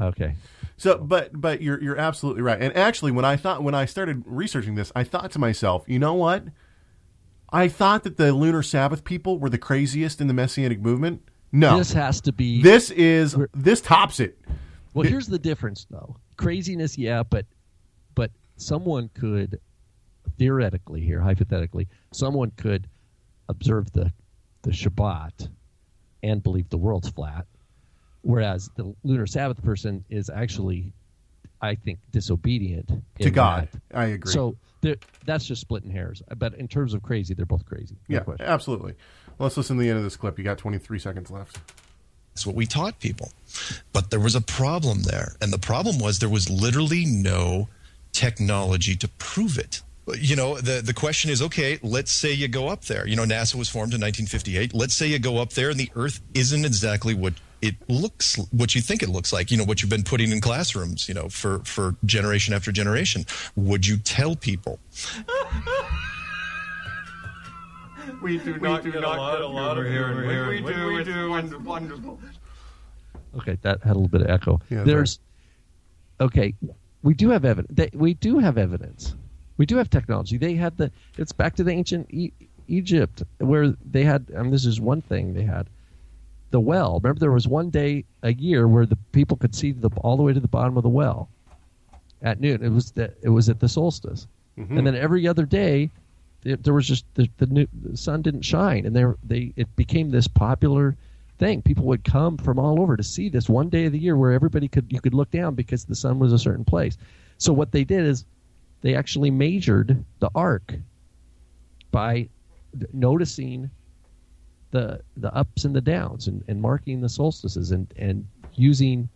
[0.00, 0.36] okay.
[0.76, 2.60] So, but but you're you're absolutely right.
[2.60, 5.98] And actually, when I thought when I started researching this, I thought to myself, you
[5.98, 6.44] know what?
[7.52, 11.22] I thought that the lunar Sabbath people were the craziest in the messianic movement.
[11.52, 14.38] No, This has to be this is this tops it.
[14.94, 16.16] Well, here's the difference, though.
[16.36, 17.46] Craziness, yeah, but
[18.14, 19.60] but someone could
[20.38, 22.88] theoretically here, hypothetically, someone could
[23.48, 24.12] observe the
[24.62, 25.48] the Shabbat
[26.22, 27.46] and believe the world's flat,
[28.22, 30.92] whereas the lunar Sabbath person is actually,
[31.60, 33.98] I think, disobedient To God, that.
[33.98, 34.32] I agree.
[34.32, 34.56] So
[35.24, 36.22] that's just splitting hairs.
[36.36, 37.96] But in terms of crazy, they're both crazy.
[38.08, 38.46] No yeah, question.
[38.46, 38.94] absolutely.
[39.38, 40.38] Let's listen to the end of this clip.
[40.38, 41.58] You got 23 seconds left.
[42.34, 43.30] That's what we taught people.
[43.92, 45.36] But there was a problem there.
[45.40, 47.68] And the problem was there was literally no
[48.12, 49.82] technology to prove it.
[50.18, 53.06] You know, the, the question is okay, let's say you go up there.
[53.06, 54.74] You know, NASA was formed in 1958.
[54.74, 58.74] Let's say you go up there and the Earth isn't exactly what it looks, what
[58.74, 61.28] you think it looks like, you know, what you've been putting in classrooms, you know,
[61.28, 63.24] for, for generation after generation.
[63.54, 64.80] Would you tell people?
[68.20, 70.48] We do not get a lot, a lot of humor here.
[70.48, 70.98] We do.
[70.98, 71.60] It's wonderful.
[71.60, 72.20] wonderful.
[73.38, 74.60] Okay, that had a little bit of echo.
[74.68, 75.20] Yeah, There's
[76.20, 76.54] okay.
[77.02, 77.94] we do have evidence.
[77.94, 79.14] We do have evidence.
[79.56, 80.36] We do have technology.
[80.38, 80.90] They had the.
[81.18, 82.32] It's back to the ancient e-
[82.68, 84.26] Egypt where they had.
[84.36, 85.68] I mean, this is one thing they had.
[86.50, 87.00] The well.
[87.02, 90.22] Remember, there was one day a year where the people could see the all the
[90.22, 91.28] way to the bottom of the well
[92.22, 92.62] at noon.
[92.62, 94.26] It was the, it was at the solstice,
[94.58, 94.76] Mm-hmm.
[94.76, 95.88] and then every other day
[96.44, 99.74] it, there was just the the, new, the sun didn't shine, and there they it
[99.76, 100.94] became this popular
[101.38, 101.62] thing.
[101.62, 104.32] People would come from all over to see this one day of the year where
[104.32, 106.98] everybody could you could look down because the sun was a certain place.
[107.38, 108.26] So what they did is
[108.82, 110.74] they actually measured the arc
[111.90, 112.28] by
[112.92, 113.70] noticing
[114.70, 119.08] the the ups and the downs and, and marking the solstices and and using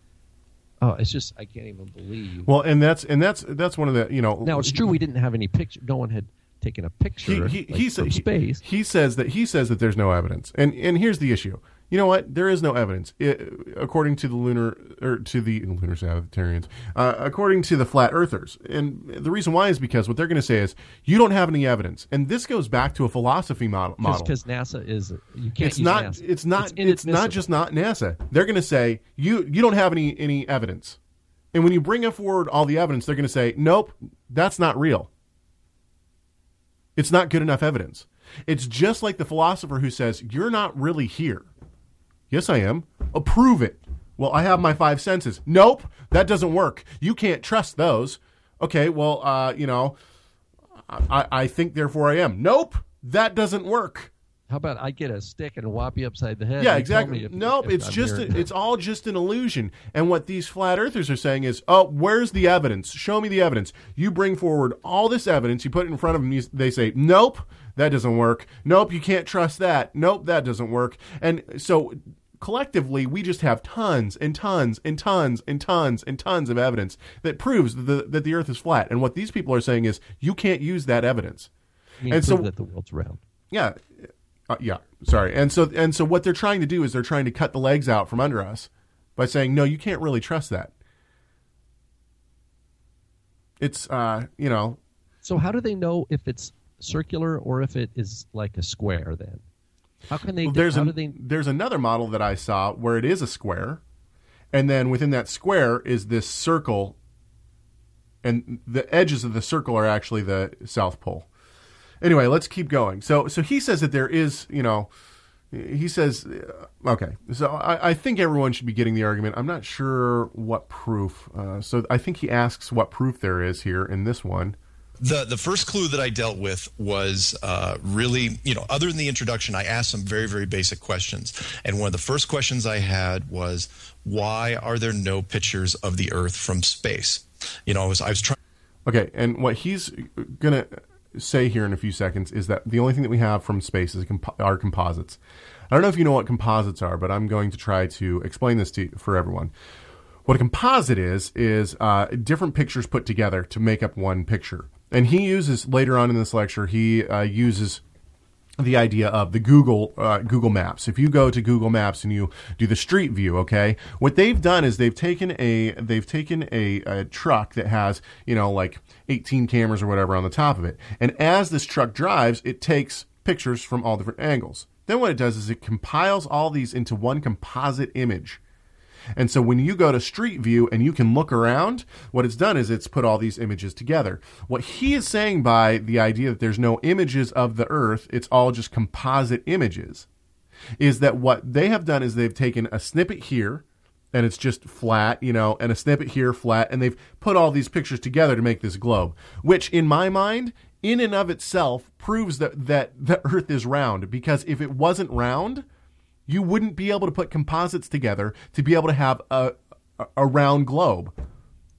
[0.81, 3.93] oh it's just I can't even believe Well, and that's and that's that's one of
[3.95, 4.43] the you know.
[4.45, 6.25] now it's true we didn't have any picture no one had
[6.61, 9.45] taken a picture he, he, like, he, sa- from he- space he says that he
[9.45, 11.59] says that there's no evidence, and and here's the issue.
[11.89, 12.35] You know what?
[12.35, 13.37] There is no evidence, I
[13.77, 16.65] according to the lunar or to the lunar Sabbatarians,
[16.97, 18.57] uh, according to the flat earthers.
[18.69, 20.75] And the reason why is because what they're going to say is
[21.05, 23.95] you don't have any evidence, and this goes back to a philosophy model.
[24.19, 26.25] because NASA is you can't it's not NASA.
[26.27, 27.13] it's not it's, inadmissible.
[27.13, 28.17] not just not NASA.
[28.31, 30.99] They're going to say you you don't have any any evidence.
[31.53, 33.93] And when you bring up forward all the evidence, they're going to say, "Nope,
[34.29, 35.09] that's not real.
[36.97, 38.07] It's not good enough evidence."
[38.45, 41.45] It's just like the philosopher who says, "You're not really here."
[42.29, 42.83] Yes, I am.
[43.13, 43.79] Approve it.
[44.17, 45.41] Well, I have my five senses.
[45.45, 46.83] Nope, that doesn't work.
[46.99, 48.19] You can't trust those.
[48.61, 49.95] Okay, well, uh, you know,
[50.89, 52.41] I, I think therefore I am.
[52.41, 54.11] Nope, that doesn't work.
[54.49, 57.23] how about I get a stick and whop you upside the head Yeah, exactly.
[57.25, 59.71] if- nope, if it's I'm just a, it's all just an illusion.
[59.93, 62.91] And what these flat earthers are saying is, "Oh, where's the evidence?
[62.91, 66.15] Show me the evidence." You bring forward all this evidence, you put it in front
[66.15, 67.39] of them, you, they say, "Nope,
[67.77, 68.45] that doesn't work.
[68.65, 69.95] Nope, you can't trust that.
[69.95, 71.93] Nope, that doesn't work." And so
[72.39, 76.97] collectively, we just have tons and tons and tons and tons and tons of evidence
[77.23, 78.87] that proves that the, that the earth is flat.
[78.91, 81.49] And what these people are saying is, you can't use that evidence.
[82.03, 83.17] And so- that the world's round
[83.49, 83.73] Yeah,
[84.49, 84.77] uh, yeah.
[85.03, 85.33] Sorry.
[85.33, 87.59] And so and so what they're trying to do is they're trying to cut the
[87.59, 88.69] legs out from under us
[89.15, 90.71] by saying no, you can't really trust that.
[93.59, 94.77] It's uh, you know,
[95.21, 99.15] So how do they know if it's circular or if it is like a square?
[99.17, 99.39] Then
[100.09, 100.45] how can they?
[100.45, 101.11] well, there's an, they?
[101.19, 103.81] there's another model that I saw where it is a square,
[104.53, 106.95] and then within that square is this circle,
[108.23, 111.25] and the edges of the circle are actually the South Pole.
[112.01, 113.01] Anyway, let's keep going.
[113.01, 114.89] So so he says that there is you know.
[115.49, 119.35] He says, uh, okay, so I, I think everyone should be getting the argument.
[119.37, 121.29] I'm not sure what proof.
[121.33, 124.57] Uh, so I think he asks what proof there is here in this one.
[124.99, 128.97] The the first clue that I dealt with was uh, really, you know, other than
[128.97, 131.33] the introduction, I asked some very very basic questions,
[131.63, 133.69] and one of the first questions I had was,
[134.03, 137.25] why are there no pictures of the Earth from space?
[137.65, 138.37] You know, I was I was trying.
[138.87, 139.91] Okay, and what he's
[140.41, 140.67] to
[141.17, 143.61] say here in a few seconds is that the only thing that we have from
[143.61, 145.17] space is comp- are composites.
[145.69, 148.21] I don't know if you know what composites are, but I'm going to try to
[148.21, 149.51] explain this to for everyone.
[150.25, 154.65] What a composite is is uh, different pictures put together to make up one picture.
[154.91, 157.81] And he uses later on in this lecture, he uh, uses
[158.59, 160.87] the idea of the Google uh, Google Maps.
[160.87, 164.41] If you go to Google Maps and you do the street view, okay, what they've
[164.41, 168.79] done is they've taken a they've taken a, a truck that has you know like
[169.09, 172.61] 18 cameras or whatever on the top of it, and as this truck drives, it
[172.61, 174.67] takes pictures from all different angles.
[174.87, 178.41] Then what it does is it compiles all these into one composite image.
[179.15, 182.35] And so when you go to Street View and you can look around, what it's
[182.35, 184.19] done is it's put all these images together.
[184.47, 188.27] What he is saying by the idea that there's no images of the Earth, it's
[188.31, 190.07] all just composite images,
[190.79, 193.63] is that what they have done is they've taken a snippet here
[194.13, 197.51] and it's just flat, you know, and a snippet here flat, and they've put all
[197.51, 201.91] these pictures together to make this globe, which in my mind, in and of itself,
[201.97, 204.09] proves that, that the Earth is round.
[204.09, 205.65] Because if it wasn't round,
[206.27, 209.53] you wouldn't be able to put composites together to be able to have a,
[210.15, 211.11] a, round globe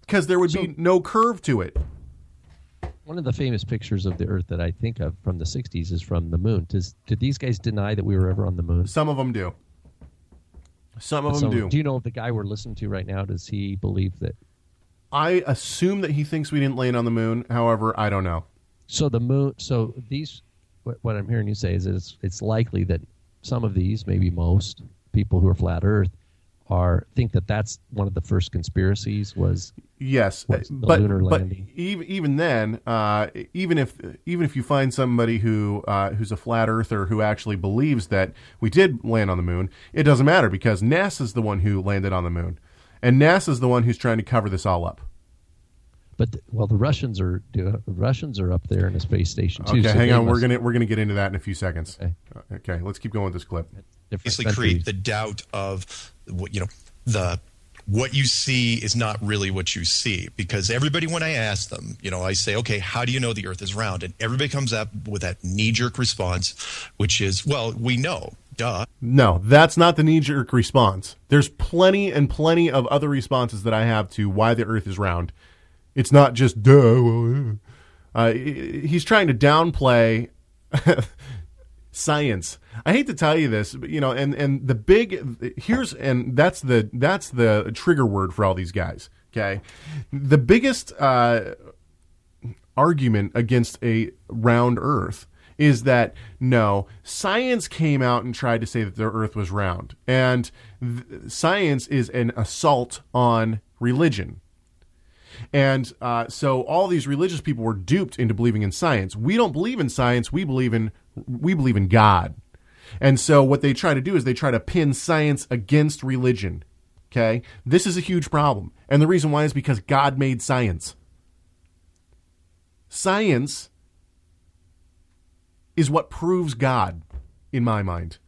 [0.00, 1.76] because there would be no curve to it.
[3.04, 5.92] One of the famous pictures of the Earth that I think of from the '60s
[5.92, 6.66] is from the Moon.
[6.68, 8.86] Does did these guys deny that we were ever on the Moon?
[8.86, 9.54] Some of them do.
[10.98, 11.68] Some of So, them do.
[11.68, 14.34] Do you know if the guy we're listening to right now does he believe that?
[15.10, 17.46] I assume that he thinks we didn't land on the moon.
[17.48, 18.44] However, I don't know.
[18.88, 19.54] So the moon.
[19.56, 20.42] So these,
[20.82, 23.00] what, what I'm hearing you say is it's it's likely that
[23.42, 24.82] some of these, maybe most
[25.12, 26.10] people who are flat Earth,
[26.70, 31.40] are think that that's one of the first conspiracies was Yes, the but lunar but
[31.40, 31.70] landing?
[31.74, 33.94] even even then, uh, even if
[34.26, 38.32] even if you find somebody who uh, who's a flat earther who actually believes that
[38.60, 42.12] we did land on the moon, it doesn't matter because NASA's the one who landed
[42.12, 42.58] on the moon,
[43.02, 45.00] and NASA's the one who's trying to cover this all up.
[46.18, 49.64] But the, well, the Russians are the Russians are up there in the space station
[49.64, 49.78] too.
[49.78, 50.26] Okay, so hang they on.
[50.26, 51.96] We're gonna we're gonna get into that in a few seconds.
[52.00, 52.12] Okay.
[52.36, 53.70] Uh, Okay, let's keep going with this clip.
[54.10, 56.66] different basically create the doubt of what you know
[57.06, 57.40] the
[57.86, 61.96] what you see is not really what you see because everybody when i ask them
[62.02, 64.46] you know i say okay how do you know the earth is round and everybody
[64.48, 66.50] comes up with that knee-jerk response
[66.98, 71.16] which is well we know duh No, that's not the knee jerk response.
[71.28, 74.98] There's plenty and plenty of other responses that I have to why the Earth is
[74.98, 75.32] round.
[75.94, 76.72] It's not just duh.
[76.74, 77.52] uh,
[78.14, 80.28] Uh, he's trying to downplay
[81.90, 82.58] science.
[82.86, 86.36] I hate to tell you this, but you know, and and the big here's and
[86.36, 89.10] that's the that's the trigger word for all these guys.
[89.32, 89.60] Okay,
[90.12, 91.54] the biggest uh,
[92.76, 95.26] argument against a round Earth
[95.58, 99.96] is that no, science came out and tried to say that the Earth was round,
[100.06, 104.40] and th- science is an assault on religion.
[105.52, 109.16] And uh, so all these religious people were duped into believing in science.
[109.16, 110.32] We don't believe in science.
[110.32, 110.92] We believe in
[111.26, 112.34] we believe in God.
[113.00, 116.64] And so what they try to do is they try to pin science against religion.
[117.10, 117.42] Okay?
[117.64, 118.72] This is a huge problem.
[118.88, 120.94] And the reason why is because God made science.
[122.88, 123.70] Science
[125.76, 127.02] is what proves God
[127.52, 128.18] in my mind.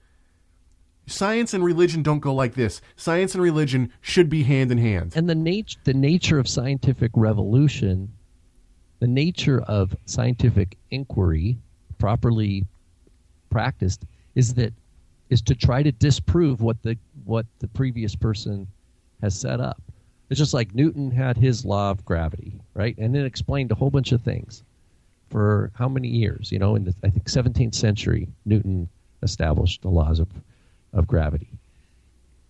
[1.11, 2.81] Science and religion don't go like this.
[2.97, 5.13] Science and religion should be hand in hand.
[5.17, 8.13] and the nat- the nature of scientific revolution,
[9.01, 11.59] the nature of scientific inquiry,
[11.99, 12.65] properly
[13.51, 14.05] practiced,
[14.35, 14.73] is that
[15.31, 18.67] is to try to disprove what the what the previous person
[19.21, 19.83] has set up.
[20.29, 22.97] It's just like Newton had his law of gravity, right?
[22.99, 24.63] And it explained a whole bunch of things
[25.29, 26.53] for how many years?
[26.53, 28.89] You know, in the I think 17th century, Newton
[29.23, 30.29] established the laws of
[30.93, 31.49] of gravity.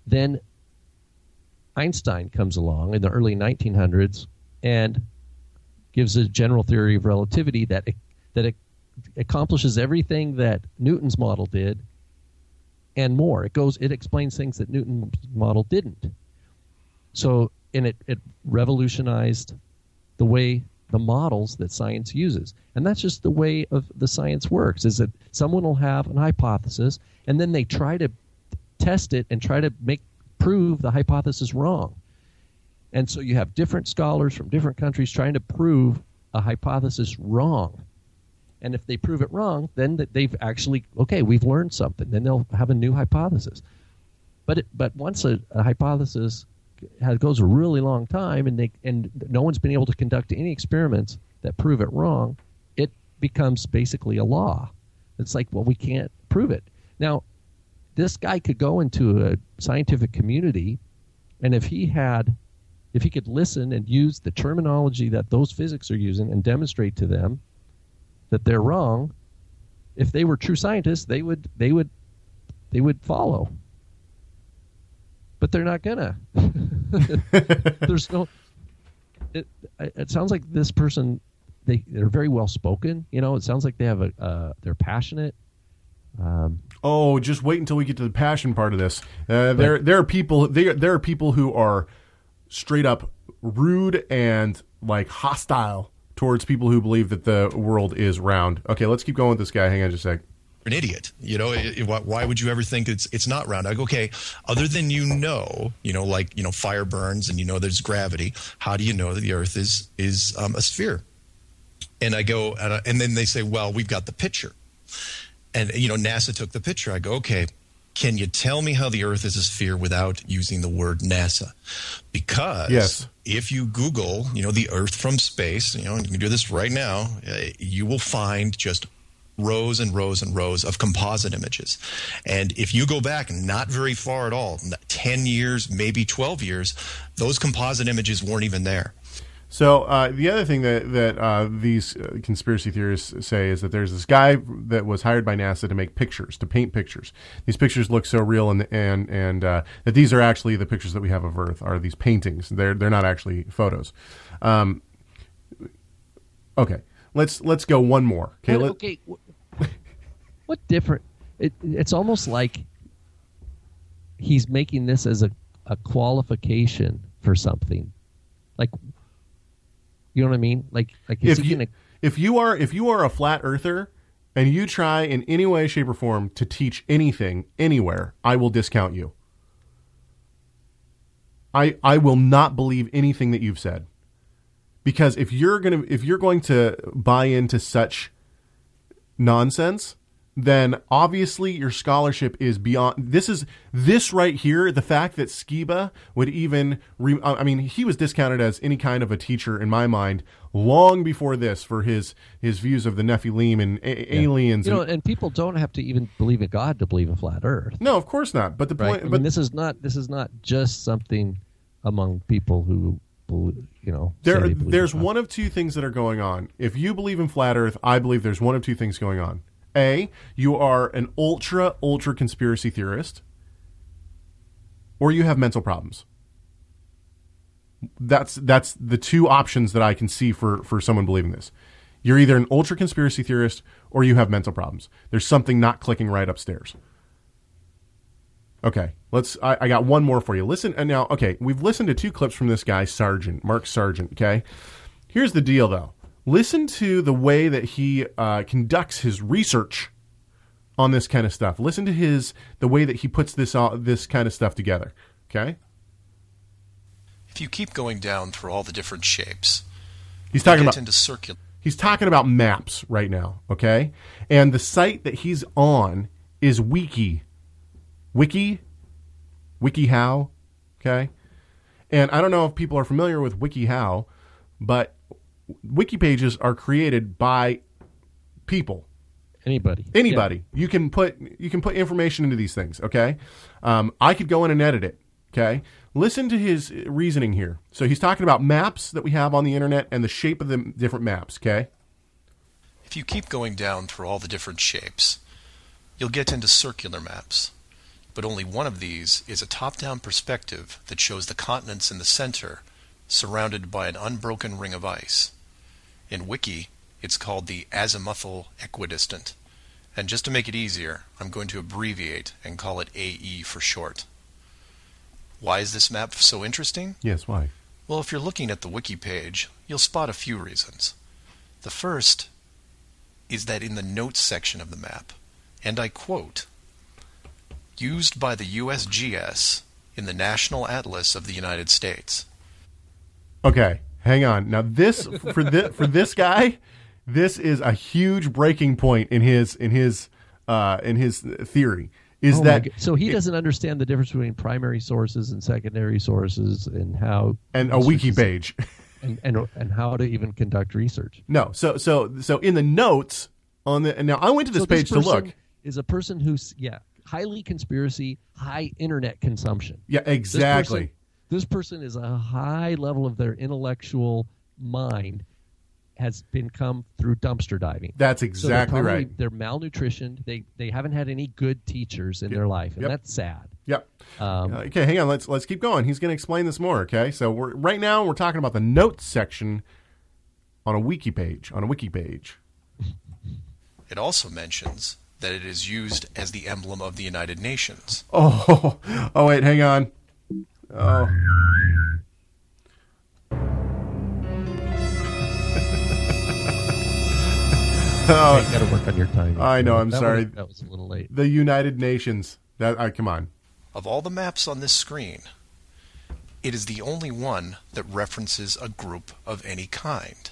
[0.07, 0.41] Then
[1.77, 4.27] Einstein comes along in the early 1900s
[4.63, 5.01] and
[5.93, 7.89] gives a general theory of relativity that
[8.35, 8.55] that
[9.17, 11.81] accomplishes everything that Newton's model did
[12.97, 13.45] and more.
[13.45, 16.07] It goes it explains things that Newton's model didn't.
[17.13, 19.55] So and it, it revolutionized
[20.17, 22.53] the way the models that science uses.
[22.75, 26.17] And that's just the way of the science works is that someone will have an
[26.17, 28.11] hypothesis and then they try to
[28.81, 30.01] test it and try to make
[30.39, 31.95] prove the hypothesis wrong.
[32.93, 36.01] And so you have different scholars from different countries trying to prove
[36.35, 37.85] a hypothesis wrong.
[38.63, 42.11] And if they prove it wrong, then they've actually okay, we've learned something.
[42.11, 43.63] Then they'll have a new hypothesis.
[44.47, 46.47] But it, but once a, a hypothesis
[47.01, 50.33] has, goes a really long time, and they and no one's been able to conduct
[50.33, 52.37] any experiments that prove it wrong,
[52.77, 54.71] it becomes basically a law.
[55.19, 56.65] It's like, well, we can't prove it.
[56.99, 57.23] Now,
[58.01, 60.79] this guy could go into a scientific community,
[61.43, 62.35] and if he had,
[62.95, 66.97] if he could listen and use the terminology that those physics are using and demonstrate
[66.97, 67.39] to them
[68.31, 69.13] that they're wrong,
[69.97, 71.91] if they were true scientists, they would they would
[72.71, 73.51] they would follow.
[75.39, 76.17] But they're not gonna.
[77.81, 78.29] There's no.
[79.35, 79.47] It,
[79.79, 81.21] it sounds like this person.
[81.67, 83.05] They they're very well spoken.
[83.11, 84.13] You know, it sounds like they have a.
[84.19, 85.35] Uh, they're passionate.
[86.19, 89.03] Um, Oh, just wait until we get to the passion part of this.
[89.29, 90.49] Uh, there, there are people.
[90.49, 91.87] There, there are people who are
[92.49, 93.11] straight up
[93.43, 98.63] rude and like hostile towards people who believe that the world is round.
[98.69, 99.69] Okay, let's keep going with this guy.
[99.69, 100.21] Hang on just a sec.
[100.67, 101.13] an idiot.
[101.21, 103.67] You know, it, it- why, why would you ever think it's it's not round?
[103.69, 104.11] I go, okay,
[104.47, 107.81] other than you know, you know, like you know, fire burns and you know there's
[107.83, 108.33] gravity.
[108.59, 111.05] How do you know that the Earth is is um, a sphere?
[112.03, 114.53] And I go, and, I, and then they say, well, we've got the picture,
[115.55, 116.93] and you know, NASA took the picture.
[116.93, 117.47] I go, okay.
[117.93, 121.53] Can you tell me how the Earth is a sphere without using the word NASA?
[122.13, 123.07] Because Yes.
[123.25, 126.29] if you Google, you know, the Earth from space, you know, and you can do
[126.29, 128.87] this right now, uh, you will find just
[129.39, 131.79] rows and rows and rows of composite images.
[132.27, 136.75] And if you go back not very far at all, 10 years, maybe 12 years,
[137.17, 138.93] those composite images weren't even there.
[139.53, 143.73] So uh, the other thing that that uh, these uh, conspiracy theorists say is that
[143.73, 147.13] there's this guy that was hired by NASA to make pictures, to paint pictures.
[147.47, 150.93] These pictures look so real, and and and uh, that these are actually the pictures
[150.93, 152.49] that we have of Earth are these paintings.
[152.49, 153.93] They're they're not actually photos.
[154.41, 154.83] Um,
[156.57, 156.83] okay,
[157.15, 158.39] let's let's go one more.
[158.45, 159.01] Okay, What- okay.
[160.47, 161.03] What different?
[161.41, 162.59] It, it's almost like
[164.19, 165.31] he's making this as a,
[165.67, 167.93] a qualification for something.
[168.59, 168.71] Like,
[170.21, 170.69] you know what I mean?
[170.71, 171.67] Like, like if you,
[172.03, 173.91] if you are if you are a flat earther
[174.35, 178.51] and you try in any way shape or form to teach anything anywhere i will
[178.51, 179.13] discount you
[181.53, 183.87] i i will not believe anything that you've said
[184.85, 188.13] because if you're gonna if you're going to buy into such
[189.19, 189.97] nonsense
[190.37, 195.91] then obviously your scholarship is beyond this is this right here the fact that Sceva
[196.15, 199.69] would even re, i mean he was discounted as any kind of a teacher in
[199.69, 200.23] my mind
[200.53, 204.81] long before this for his his views of the nephilim and a- aliens You know,
[204.83, 207.77] and, and people don't have to even believe in God to believe in flat Earth.
[207.81, 208.89] no of course not but the Right?
[208.91, 211.39] point I but mean, this is not this is not just something
[211.83, 214.15] among people who believe, you know.
[214.23, 217.57] there there's one of two things that are going on if you believe in flat
[217.57, 219.43] earth i believe there's one of two things going on
[219.77, 223.23] a you are an ultra ultra conspiracy theorist
[224.99, 226.05] or you have mental problems
[227.99, 231.51] that's that's the two options that i can see for for someone believing this
[232.03, 236.09] you're either an ultra conspiracy theorist or you have mental problems there's something not clicking
[236.09, 236.75] right upstairs
[238.63, 239.39] Okay, let's.
[239.43, 240.45] I, I got one more for you.
[240.45, 244.13] Listen, and now, okay, we've listened to two clips from this guy, Sargent, Mark Sargent.
[244.13, 244.43] Okay,
[245.09, 245.93] here's the deal, though.
[246.27, 249.91] Listen to the way that he uh, conducts his research
[250.79, 251.59] on this kind of stuff.
[251.59, 254.93] Listen to his the way that he puts this uh, this kind of stuff together.
[255.31, 255.57] Okay,
[257.29, 259.63] If you keep going down through all the different shapes,
[260.33, 261.39] he's talking about into circular.
[261.61, 263.41] he's talking about maps right now.
[263.51, 263.93] Okay,
[264.29, 266.09] and the site that he's on
[266.41, 267.23] is Wiki,
[268.13, 268.61] Wiki,
[269.63, 270.29] WikiHow.
[270.81, 271.11] Okay,
[271.91, 274.07] and I don't know if people are familiar with WikiHow,
[274.61, 274.95] but
[275.63, 277.61] wiki pages are created by
[278.47, 278.87] people.
[279.47, 279.87] Anybody.
[279.95, 280.45] anybody.
[280.53, 283.17] You can put you can put information into these things okay?
[283.63, 285.01] Um, i could go in and edit it
[285.33, 285.63] okay?
[285.95, 287.59] Listen to his reasoning here.
[287.73, 290.49] So he's talking about maps that we have on the internet and the shape of
[290.49, 291.69] the different maps okay?
[292.85, 295.21] If you keep going down through all the different shapes,
[295.97, 297.53] you'll get into circular maps.
[298.15, 302.05] But only one of these is a top-down perspective that shows the continents in the
[302.05, 302.63] center,
[303.07, 305.33] surrounded by an unbroken ring of ice.
[306.11, 306.69] In Wiki,
[307.01, 309.35] it's called the azimuthal equidistant.
[309.97, 313.61] And just to make it easier, I'm going to abbreviate and call it AE for
[313.61, 314.05] short.
[315.41, 316.97] Why is this map so interesting?
[317.03, 317.51] yes why
[317.89, 320.95] Well, if you're looking at the wiki page, you'll spot a few reasons.
[321.63, 322.29] The first
[323.29, 325.13] is that in the notes section of the map,
[325.63, 326.47] and I quote,
[327.79, 329.63] used by the USGS
[329.97, 332.27] in the National Atlas of the United States.
[333.45, 334.51] okay hang on.
[334.51, 336.59] Now this for this for this guy
[337.07, 340.09] this is a huge breaking point in his in his
[340.49, 341.91] uh in his theory
[342.21, 346.67] is Oh that so he doesn't understand the difference between primary sources and secondary sources
[346.67, 348.55] and how and a wiki page.
[349.03, 351.23] and, and and how to even conduct research.
[351.29, 351.51] no.
[351.53, 353.29] So so so in the notes
[353.67, 355.35] on the and now i went to this So page to look.
[355.63, 359.81] Is a person who's yeah highly conspiracy, high internet consumption.
[359.89, 360.93] yeah This exactly
[361.31, 364.27] This person is a high level of their intellectual
[364.61, 365.25] mind
[365.97, 367.93] has been come through dumpster diving.
[367.97, 369.19] That's So they're exactly probably- right.
[369.19, 370.25] They're malnutritioned.
[370.25, 372.91] They they haven't had any good teachers in their life, and Yep.
[372.91, 373.49] that's sad.
[373.67, 373.89] Yep.
[374.19, 375.09] Um, Uh, okay, hang on.
[375.09, 375.85] Let's let's keep going.
[375.85, 376.81] He's going to explain this more.
[376.81, 379.63] Okay, so we're right now we're talking about the notes section
[380.67, 381.53] on a wiki page.
[381.53, 382.39] On a wiki page.
[383.91, 388.05] It also mentions that it is used as the emblem of the United Nations.
[388.13, 388.79] Oh,
[389.15, 389.93] oh wait, hang on.
[390.73, 391.09] Oh.
[398.13, 399.41] oh, Got to work on your timing.
[399.41, 400.25] I know, I'm That sorry.
[400.25, 401.15] Was, that was a little late.
[401.15, 402.39] the United Nations.
[402.59, 403.29] That I come on.
[403.75, 405.21] Of all the maps on this screen,
[406.43, 410.31] it is the only one that references a group of any kind.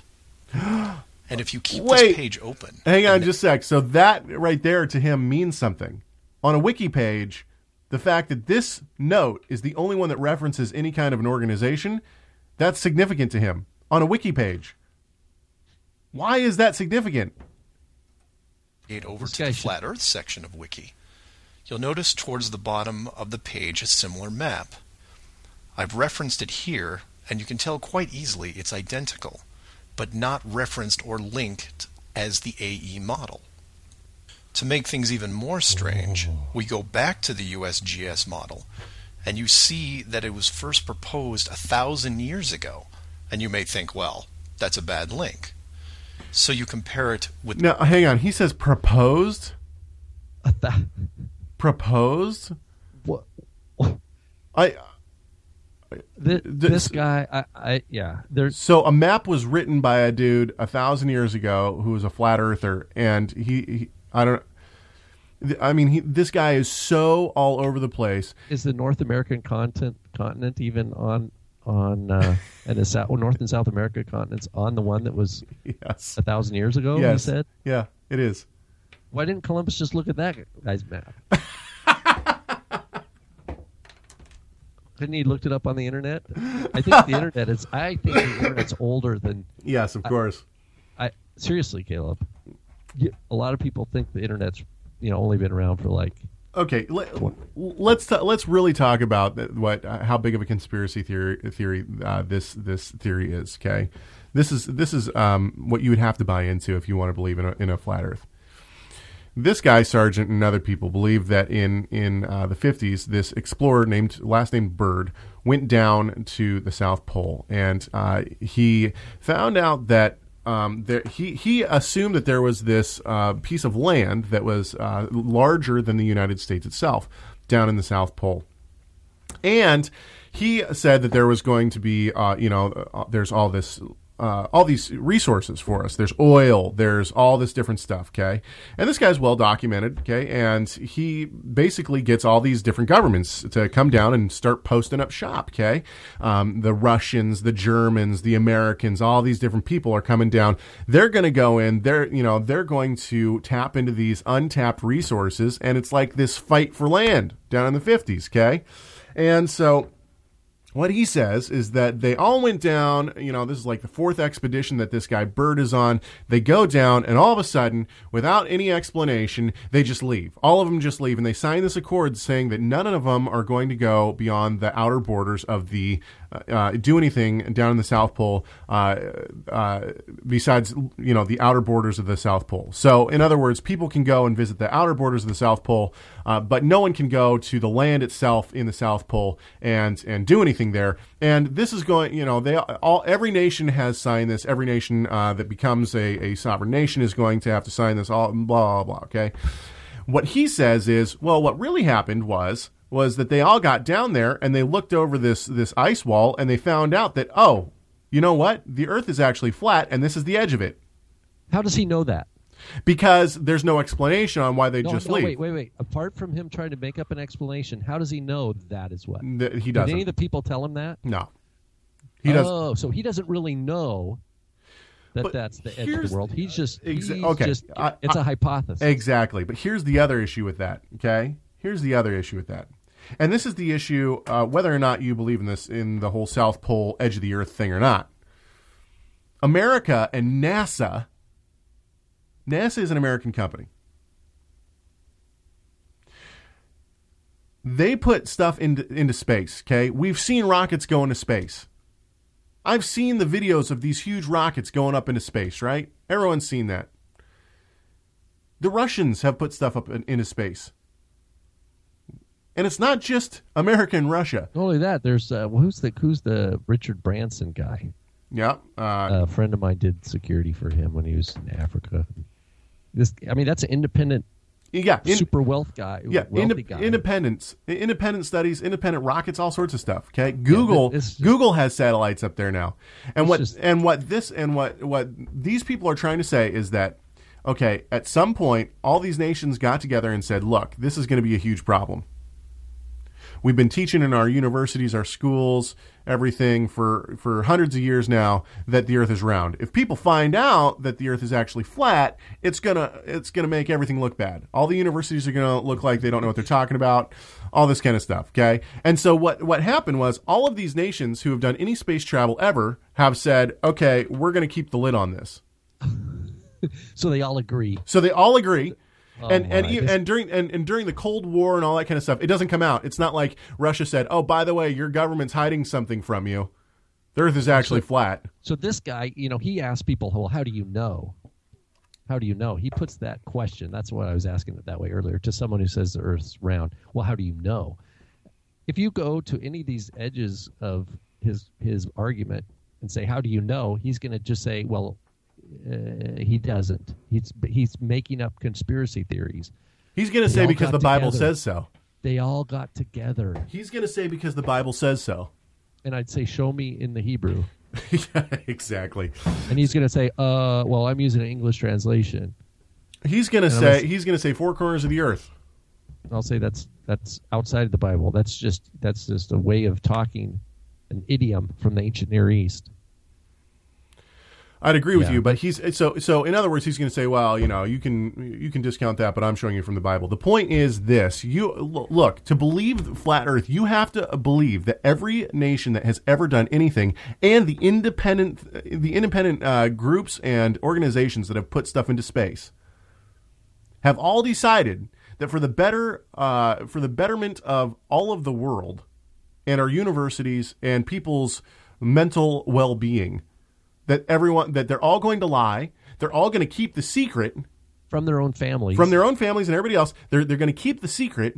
[1.30, 1.99] And if you keep Wait.
[2.09, 3.62] this page open, Hang on just a sec.
[3.62, 6.01] So that right there to him means something.
[6.43, 7.45] On a wiki page,
[7.91, 11.26] the fact that this note is the only one that references any kind of an
[11.26, 12.01] organization,
[12.57, 13.66] that's significant to him.
[13.91, 14.76] On a wiki page.
[16.12, 17.32] Why is that significant?
[18.89, 20.95] navigate over to the Flat Earth section of Wiki,
[21.66, 24.74] you'll notice towards the bottom of the page a similar map.
[25.76, 29.41] I've referenced it here, and you can tell quite easily it's identical,
[29.97, 31.86] but not referenced or linked
[32.16, 33.43] as the AE model.
[34.55, 38.67] To make things even more strange, we go back to the USGS model,
[39.25, 42.87] and you see that it was first proposed a thousand years ago,
[43.31, 44.27] and you may think, well,
[44.59, 45.53] that's a bad link.
[46.33, 48.19] So you compare it with Now, hang on.
[48.19, 49.53] He says proposed?
[50.45, 50.83] A thou-
[51.57, 52.53] Proposed?
[53.05, 53.25] what,
[54.55, 54.77] I
[56.17, 60.53] This- this guy, I, I yeah, there's so a map was written by a dude
[60.59, 64.43] a thousand years ago who was a flat earther, and he, he I don't.
[65.61, 68.35] I mean, he, this guy is so all over the place.
[68.51, 71.31] is the North American continent continent even on
[71.65, 72.37] on uh,
[72.67, 76.17] and the South, North and South America continents on the one that was Yes.
[76.19, 76.99] a thousand years ago?
[76.99, 77.25] yes.
[77.25, 77.47] He said.
[77.65, 78.47] Yeah, it is.
[79.11, 81.15] Why didn't Columbus just look at that guy's map?
[84.99, 86.25] Couldn't he looked it up on the internet?
[86.75, 87.65] I think the internet is.
[87.73, 89.45] I think the internet's older than.
[89.63, 90.45] Yes, of course.
[90.99, 92.27] I seriously, Caleb.
[93.30, 94.64] A lot of people think the internet's
[95.01, 96.14] you know only been around for like
[96.59, 97.09] Okay, let,
[97.55, 101.84] let's ta- let's really talk about what uh, how big of a conspiracy theory theory
[102.03, 103.59] uh, this this theory is.
[103.61, 103.91] Okay,
[104.32, 107.11] this is this is um, what you would have to buy into if you want
[107.11, 108.26] to believe in a, in a flat Earth.
[109.36, 113.86] This guy, Sargent, and other people believe that in in uh, the fifties, this explorer
[113.86, 115.12] named last name Byrd
[115.45, 120.18] went down to the South Pole, and uh, he found out that
[120.49, 124.75] um, there, he he assumed that there was this uh, piece of land that was
[124.77, 127.07] uh, larger than the United States itself
[127.49, 128.45] down in the South Pole,
[129.45, 129.91] and
[130.33, 133.79] he said that there was going to be uh, you know uh, there's all this.
[134.19, 135.95] Uh, all these resources for us.
[135.95, 136.73] There's oil.
[136.73, 138.11] There's all this different stuff.
[138.11, 138.43] Okay,
[138.77, 140.01] and this guy's well documented.
[140.01, 145.01] Okay, and he basically gets all these different governments to come down and start posting
[145.01, 145.51] up shop.
[145.55, 145.83] Okay,
[146.21, 150.57] um, the Russians, the Germans, the Americans, all these different people are coming down.
[150.87, 151.83] They're going to go in.
[151.83, 156.37] They're you know they're going to tap into these untapped resources, and it's like this
[156.37, 158.29] fight for land down in the fifties.
[158.29, 158.64] Okay,
[159.14, 159.91] and so
[160.79, 163.12] what he says is that they all went down.
[163.16, 166.01] You know, this is like the fourth expedition that this guy Byrd is on.
[166.29, 170.39] They go down, and all of a sudden, without any explanation, they just leave.
[170.41, 173.26] All of them just leave, and they sign this accord saying that none of them
[173.26, 176.01] are going to go beyond the outer borders of the
[176.31, 178.97] uh, uh, do anything down in the South Pole uh,
[179.51, 179.93] uh,
[180.26, 182.70] besides you know the outer borders of the South Pole.
[182.72, 185.62] So, in other words, people can go and visit the outer borders of the South
[185.62, 185.95] Pole,
[186.26, 190.05] uh, but no one can go to the land itself in the South Pole and
[190.07, 190.99] and do anything there.
[191.20, 194.45] And this is going, you know, they all every nation has signed this.
[194.45, 197.97] Every nation uh, that becomes a, a sovereign nation is going to have to sign
[197.97, 198.11] this.
[198.11, 199.05] All blah blah blah.
[199.05, 199.33] Okay.
[200.07, 204.12] What he says is, well, what really happened was was that they all got down
[204.12, 207.70] there and they looked over this this ice wall and they found out that oh,
[208.11, 208.62] you know what?
[208.66, 210.80] The Earth is actually flat and this is the edge of it
[211.53, 212.26] How does he know that?
[212.84, 215.24] because there's no explanation on why they No, just no, leave.
[215.24, 215.72] wait, wait, wait.
[215.78, 219.07] Apart from him trying to make up an explanation, how does he know that is
[219.07, 219.20] what?
[219.20, 219.86] Th- He doesn't.
[219.86, 220.99] Did any of the people tell him that?
[221.05, 221.28] no,
[222.22, 222.53] he doesn't.
[222.53, 224.18] Oh, so he doesn't really know
[225.14, 226.32] that But that's the edge of the world.
[226.32, 228.82] He's just Exa- he's okay, just I- it's a hypothesis.
[228.82, 229.45] Exactly.
[229.45, 230.82] But here's the other issue with that.
[230.97, 231.36] Okay.
[231.59, 232.68] Here's the other issue with that.
[233.19, 236.11] And this is the issue, uh, whether or not you believe in this, in the
[236.11, 238.11] whole South Pole edge of the Earth thing or not.
[239.43, 241.07] America and NASA.
[242.49, 243.67] NASA is an American company.
[247.65, 249.63] They put stuff into into space.
[249.67, 251.67] Okay, we've seen rockets go into space.
[252.65, 255.61] I've seen the videos of these huge rockets going up into space.
[255.61, 255.91] Right?
[256.09, 256.89] Everyone's seen that.
[258.61, 260.73] The Russians have put stuff up in, into space.
[262.59, 264.49] And it's not just America and Russia.
[264.53, 267.91] Not only that, there's uh, who's the who's the Richard Branson guy?
[268.33, 268.57] Yeah.
[268.77, 272.05] Uh, a friend of mine did security for him when he was in Africa.
[272.93, 274.25] This, I mean, that's an independent,
[274.73, 274.99] yeah.
[275.05, 276.03] in- super wealth guy.
[276.09, 276.25] yeah.
[276.25, 276.81] guy.
[276.81, 280.09] independence, independent studies, independent rockets, all sorts of stuff.
[280.09, 280.33] Okay.
[280.33, 282.75] Google, it's just- Google has satellites up there now.
[283.15, 286.53] And what, just- and what this, and what, what these people are trying to say
[286.53, 286.99] is that,
[287.47, 291.23] okay, at some point, all these nations got together and said, look, this is going
[291.23, 292.03] to be a huge problem.
[293.43, 295.76] We've been teaching in our universities, our schools,
[296.07, 299.57] everything for, for hundreds of years now that the earth is round.
[299.61, 303.70] If people find out that the earth is actually flat, it's gonna it's gonna make
[303.70, 304.47] everything look bad.
[304.53, 307.12] All the universities are gonna look like they don't know what they're talking about,
[307.53, 308.61] all this kind of stuff, okay?
[308.84, 312.05] And so what what happened was all of these nations who have done any space
[312.05, 315.43] travel ever have said, "Okay, we're going to keep the lid on this."
[316.95, 317.78] so they all agree.
[317.84, 318.74] So they all agree.
[319.21, 321.87] Oh and and e- and during and, and during the Cold War and all that
[321.87, 322.85] kind of stuff, it doesn't come out.
[322.85, 326.51] It's not like Russia said, "Oh, by the way, your government's hiding something from you.
[327.14, 330.45] The Earth is actually flat." So this guy, you know, he asks people, "Well, how
[330.45, 331.14] do you know?
[332.09, 333.71] How do you know?" He puts that question.
[333.71, 336.39] That's what I was asking it that way earlier to someone who says the Earth's
[336.41, 336.73] round.
[336.95, 337.77] Well, how do you know?
[338.66, 340.89] If you go to any of these edges of
[341.21, 342.45] his his argument
[342.83, 344.97] and say, "How do you know?" He's going to just say, "Well,
[345.71, 346.95] uh, he doesn't.
[347.11, 349.51] He's he's making up conspiracy theories."
[349.95, 351.35] He's going to say because the Bible together.
[351.35, 351.69] says so.
[352.03, 355.31] They all got together, He's going to say because the Bible says so.
[355.85, 357.43] and I'd say, "Show me in the Hebrew."
[357.91, 359.11] yeah, exactly.
[359.51, 362.35] And he's going to say, "Uh, well, I'm using an English translation."
[363.05, 365.31] He's going to say he's going to say four corners of the earth.
[366.13, 368.11] I'll say that's that's outside of the Bible.
[368.11, 370.41] That's just that's just a way of talking
[370.91, 372.71] an idiom from the ancient Near East.
[374.61, 375.15] I'd agree with Yeah.
[375.15, 376.25] you, but he's so so.
[376.25, 378.99] In other words, he's going to say, "Well, you know, you can you can discount
[378.99, 382.35] that, but I'm showing you from the Bible." The point is this: you look to
[382.35, 386.95] believe flat Earth, you have to believe that every nation that has ever done anything,
[387.23, 392.51] and the independent the independent uh, groups and organizations that have put stuff into space,
[393.81, 394.89] have all decided
[395.19, 398.83] that for the better uh, for the betterment of all of the world
[399.47, 401.43] and our universities and people's
[401.81, 403.23] mental well-being
[403.89, 407.36] that everyone that they're all going to lie they're all going to keep the secret
[407.89, 408.76] From their own families.
[408.76, 411.36] from their own families and everybody else they're, they're going to keep the secret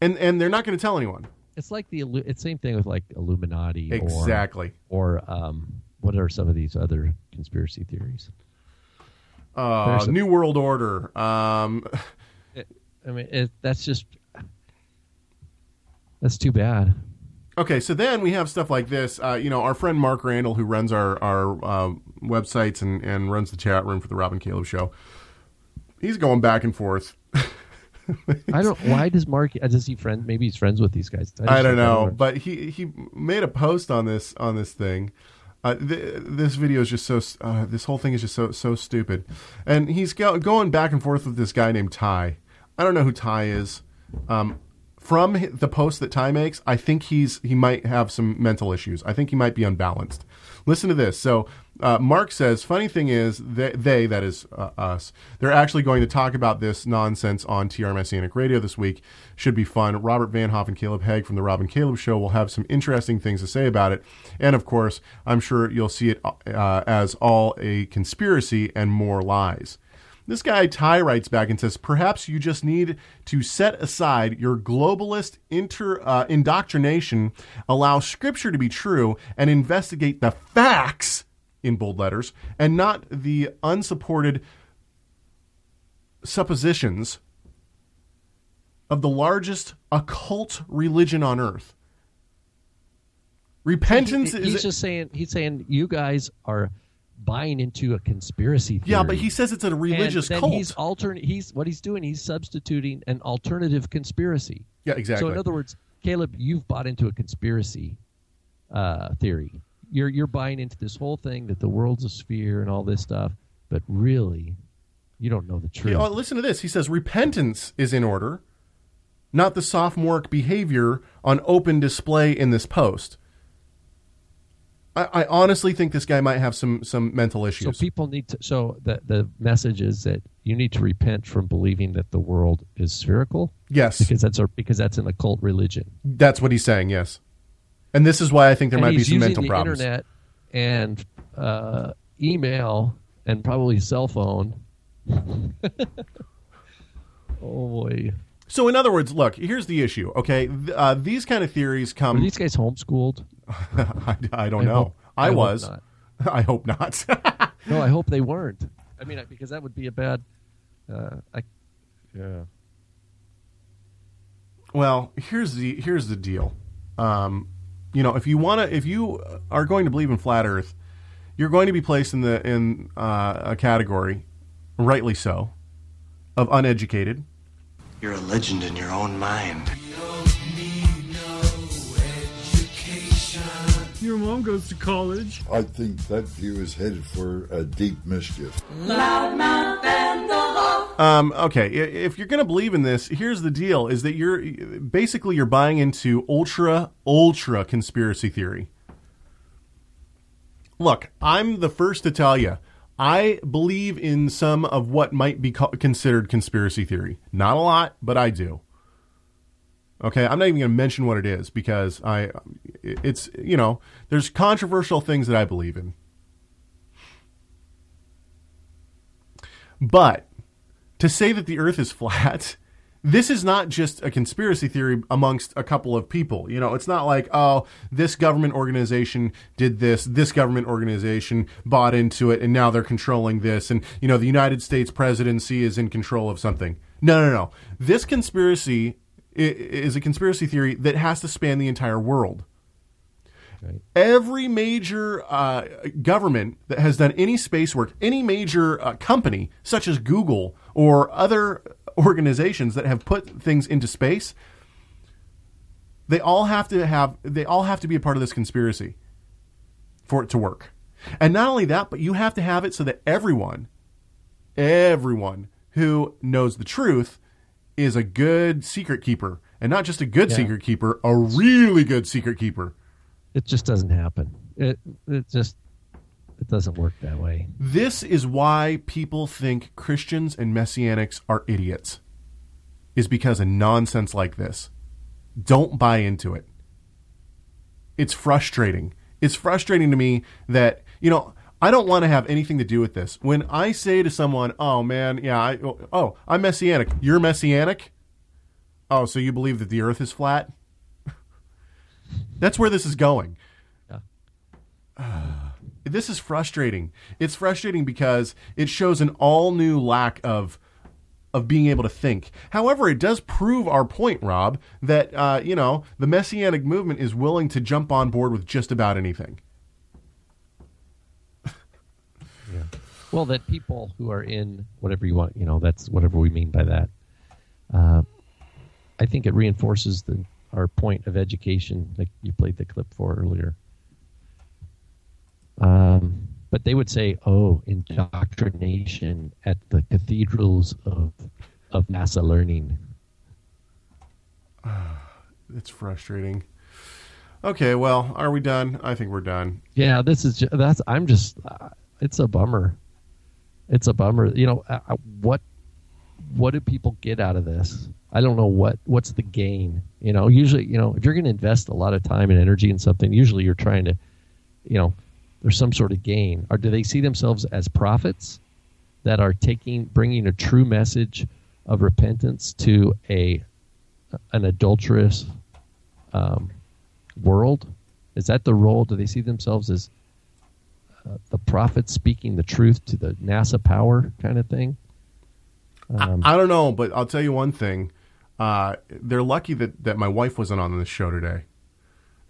[0.00, 1.26] and and they're not going to tell anyone
[1.56, 6.28] it's like the it's same thing with like Illuminati exactly or or um what are
[6.28, 8.30] some of these other conspiracy theories?
[9.56, 11.84] uh, new world order um,
[13.06, 14.04] I mean, it, that's just
[16.20, 16.94] that's too bad.
[17.58, 19.18] Okay, so then we have stuff like this.
[19.18, 21.92] Uh, you know, our friend Mark Randall, who runs our our uh,
[22.22, 24.92] websites and, and runs the chat room for the Rob and Caleb Show,
[26.00, 27.16] he's going back and forth.
[28.52, 28.78] I don't.
[28.86, 29.52] Why does Mark?
[29.52, 30.26] Does he friend?
[30.26, 31.32] Maybe he's friends with these guys.
[31.32, 32.14] just I don't know, remember.
[32.16, 35.12] but he he made a post on this on this thing.
[35.62, 38.74] Uh, th- this video is just so uh, this whole thing is just so so
[38.74, 39.24] stupid,
[39.66, 42.38] and he's go- going back and forth with this guy named Ty.
[42.78, 43.82] I don't know who Ty is.
[44.28, 44.58] Um,
[45.00, 49.02] from the post that Ty makes, I think he's he might have some mental issues.
[49.04, 50.24] I think he might be unbalanced.
[50.66, 51.18] Listen to this.
[51.18, 51.46] So
[51.80, 56.02] uh, Mark says, funny thing is, they, they that is uh, us, they're actually going
[56.02, 59.02] to talk about this nonsense on TR Messianic Radio this week.
[59.36, 60.00] Should be fun.
[60.02, 63.18] Robert Vanhoff and Caleb Hegg from the Rob and Caleb Show will have some interesting
[63.18, 64.04] things to say about it.
[64.38, 69.22] And of course, I'm sure you'll see it uh, as all a conspiracy and more
[69.22, 69.78] lies.
[70.26, 74.56] This guy Ty writes back and says, perhaps you just need to set aside your
[74.56, 77.32] globalist inter, uh, indoctrination,
[77.68, 81.24] allow scripture to be true, and investigate the facts
[81.62, 84.40] in bold letters, and not the unsupported
[86.24, 87.18] suppositions
[88.88, 91.74] of the largest occult religion on earth.
[93.64, 95.10] Repentance He- is he's just saying.
[95.12, 96.70] He's saying you guys are
[97.24, 98.90] buying into a conspiracy theory.
[98.90, 100.52] yeah, but he says it's a religious and cult.
[100.52, 101.24] He's alternate.
[101.24, 102.02] He's what he's doing.
[102.02, 104.64] He's substituting an alternative conspiracy.
[104.84, 105.28] yeah, exactly.
[105.28, 107.96] So in other words, Caleb, you've bought into a conspiracy
[108.70, 109.52] uh, theory.
[109.92, 113.02] You're you're buying into this whole thing that the world's a sphere and all this
[113.02, 113.32] stuff,
[113.68, 114.54] but really,
[115.18, 115.96] you don't know the truth.
[115.98, 116.60] Well, listen to this.
[116.60, 118.40] He says repentance is in order,
[119.32, 123.16] not the sophomoric behavior on open display in this post.
[124.96, 127.64] I, I honestly think this guy might have some some mental issues.
[127.76, 128.38] so people need to.
[128.40, 132.64] So the the message is that you need to repent from believing that the world
[132.76, 135.90] is spherical yes, because that's a because that's an occult religion.
[136.04, 136.90] that's what he's saying.
[136.90, 137.20] Yes,
[137.94, 139.80] and this is why I think there and might be some using mental the problems.
[139.80, 140.04] internet
[140.52, 141.04] and
[141.36, 144.54] uh, email and probably cell phone.
[145.10, 145.28] oh
[147.40, 148.12] boy,
[148.48, 150.12] So, in other words, look, here's the issue.
[150.16, 152.20] Okay, uh, these kind of theories are come.
[152.20, 153.24] these guys homeschooled?
[153.76, 154.74] I, I don't I know.
[154.74, 155.68] hope- I, I was.
[155.68, 155.82] not.
[156.32, 157.04] I hope not.
[157.66, 158.68] No, I hope they weren't.
[158.98, 160.22] I mean, because that would be a bad.
[160.90, 161.42] Uh, I,
[162.16, 162.44] yeah.
[164.72, 166.54] Well, here's the here's the deal.
[166.96, 167.48] Um,
[167.92, 170.74] you know, if you want to, if you are going to believe in flat Earth,
[171.36, 174.24] you're going to be placed in the in uh, a category,
[174.78, 175.50] rightly so,
[176.36, 177.22] of uneducated.
[178.00, 179.70] You're a legend in your own mind.
[184.10, 185.40] Your mom goes to college.
[185.52, 188.60] I think that view is headed for a deep mischief.
[188.80, 193.86] Loudmouth and the Um, okay, if you're going to believe in this, here's the deal:
[193.86, 194.42] is that you're
[194.80, 198.72] basically you're buying into ultra ultra conspiracy theory.
[200.80, 202.58] Look, I'm the first to tell you.
[202.98, 207.20] I believe in some of what might be co- considered conspiracy theory.
[207.30, 208.60] Not a lot, but I do.
[210.02, 212.30] Okay, I'm not even going to mention what it is because I,
[212.82, 215.94] it's you know, there's controversial things that I believe in.
[219.80, 220.26] But
[220.98, 222.56] to say that the Earth is flat,
[223.04, 226.50] this is not just a conspiracy theory amongst a couple of people.
[226.50, 231.94] You know, it's not like, oh, this government organization did this, this government organization bought
[231.94, 235.78] into it, and now they're controlling this, and, you know, the United States presidency is
[235.78, 236.76] in control of something.
[237.00, 237.50] No, no, no.
[237.78, 238.98] This conspiracy
[239.34, 242.44] is a conspiracy theory that has to span the entire world
[243.94, 245.66] every major uh,
[246.02, 251.10] government that has done any space work, any major uh, company, such as Google or
[251.12, 251.62] other
[251.98, 254.34] organizations that have put things into space,
[256.08, 258.96] They all have to have they all have to be a part of this conspiracy
[260.04, 260.72] for it to work.
[261.20, 263.68] And not only that, but you have to have it so that everyone
[264.56, 267.19] everyone who knows the truth
[267.82, 270.36] is a good secret keeper and not just a good Yeah.
[270.36, 272.74] secret keeper, a really good secret keeper.
[273.34, 274.34] It just doesn't happen.
[274.56, 275.56] It it just
[276.40, 277.48] it doesn't work that way.
[277.58, 282.00] This is why people think Christians and messianics are idiots.
[282.96, 284.70] Is because of nonsense like this.
[285.40, 286.46] Don't buy into it.
[287.96, 288.94] It's frustrating.
[289.20, 292.80] It's frustrating to me that, you know, I don't want to have anything to do
[292.80, 293.18] with this.
[293.20, 295.58] When I say to someone, "Oh man, yeah, I,
[295.92, 297.92] oh, I'm messianic." You're messianic?
[298.90, 300.50] Oh, so you believe that the earth is flat?
[302.38, 303.36] That's where this is going.
[303.90, 305.26] Yeah.
[305.84, 306.92] this is frustrating.
[307.18, 310.58] It's frustrating because it shows an all new lack of
[311.32, 312.30] of being able to think.
[312.50, 317.14] However, it does prove our point, Rob, that uh, you know the messianic movement is
[317.14, 319.40] willing to jump on board with just about anything.
[323.12, 326.50] Well, that people who are in whatever you want, you know, that's whatever we mean
[326.50, 326.88] by that.
[327.74, 328.02] Uh,
[329.00, 333.14] I think it reinforces the our point of education, like you played the clip for
[333.14, 333.54] earlier.
[335.60, 341.12] Um, but they would say, "Oh, indoctrination at the cathedrals of
[341.72, 342.78] of NASA learning."
[345.56, 346.44] It's frustrating.
[347.42, 348.78] Okay, well, are we done?
[348.84, 349.60] I think we're done.
[349.74, 350.80] Yeah, this is ju- that's.
[350.86, 351.38] I'm just.
[351.44, 352.76] Uh, it's a bummer.
[353.70, 354.26] It's a bummer.
[354.34, 354.64] You know
[355.20, 355.40] what?
[356.36, 357.88] What do people get out of this?
[358.12, 358.78] I don't know what.
[358.84, 359.82] What's the gain?
[360.00, 362.40] You know, usually, you know, if you're going to invest a lot of time and
[362.40, 363.96] energy in something, usually you're trying to,
[364.64, 364.92] you know,
[365.42, 366.46] there's some sort of gain.
[366.50, 368.40] Or do they see themselves as prophets
[369.04, 371.26] that are taking, bringing a true message
[371.66, 373.42] of repentance to a
[374.32, 375.24] an adulterous
[376.12, 376.50] um,
[377.22, 377.66] world?
[378.16, 378.84] Is that the role?
[378.84, 379.88] Do they see themselves as
[381.08, 384.76] uh, the prophet speaking the truth to the NASA power kind of thing?
[385.94, 387.90] Um, I don't know, but I'll tell you one thing.
[388.38, 391.44] Uh, they're lucky that, that my wife wasn't on this show today.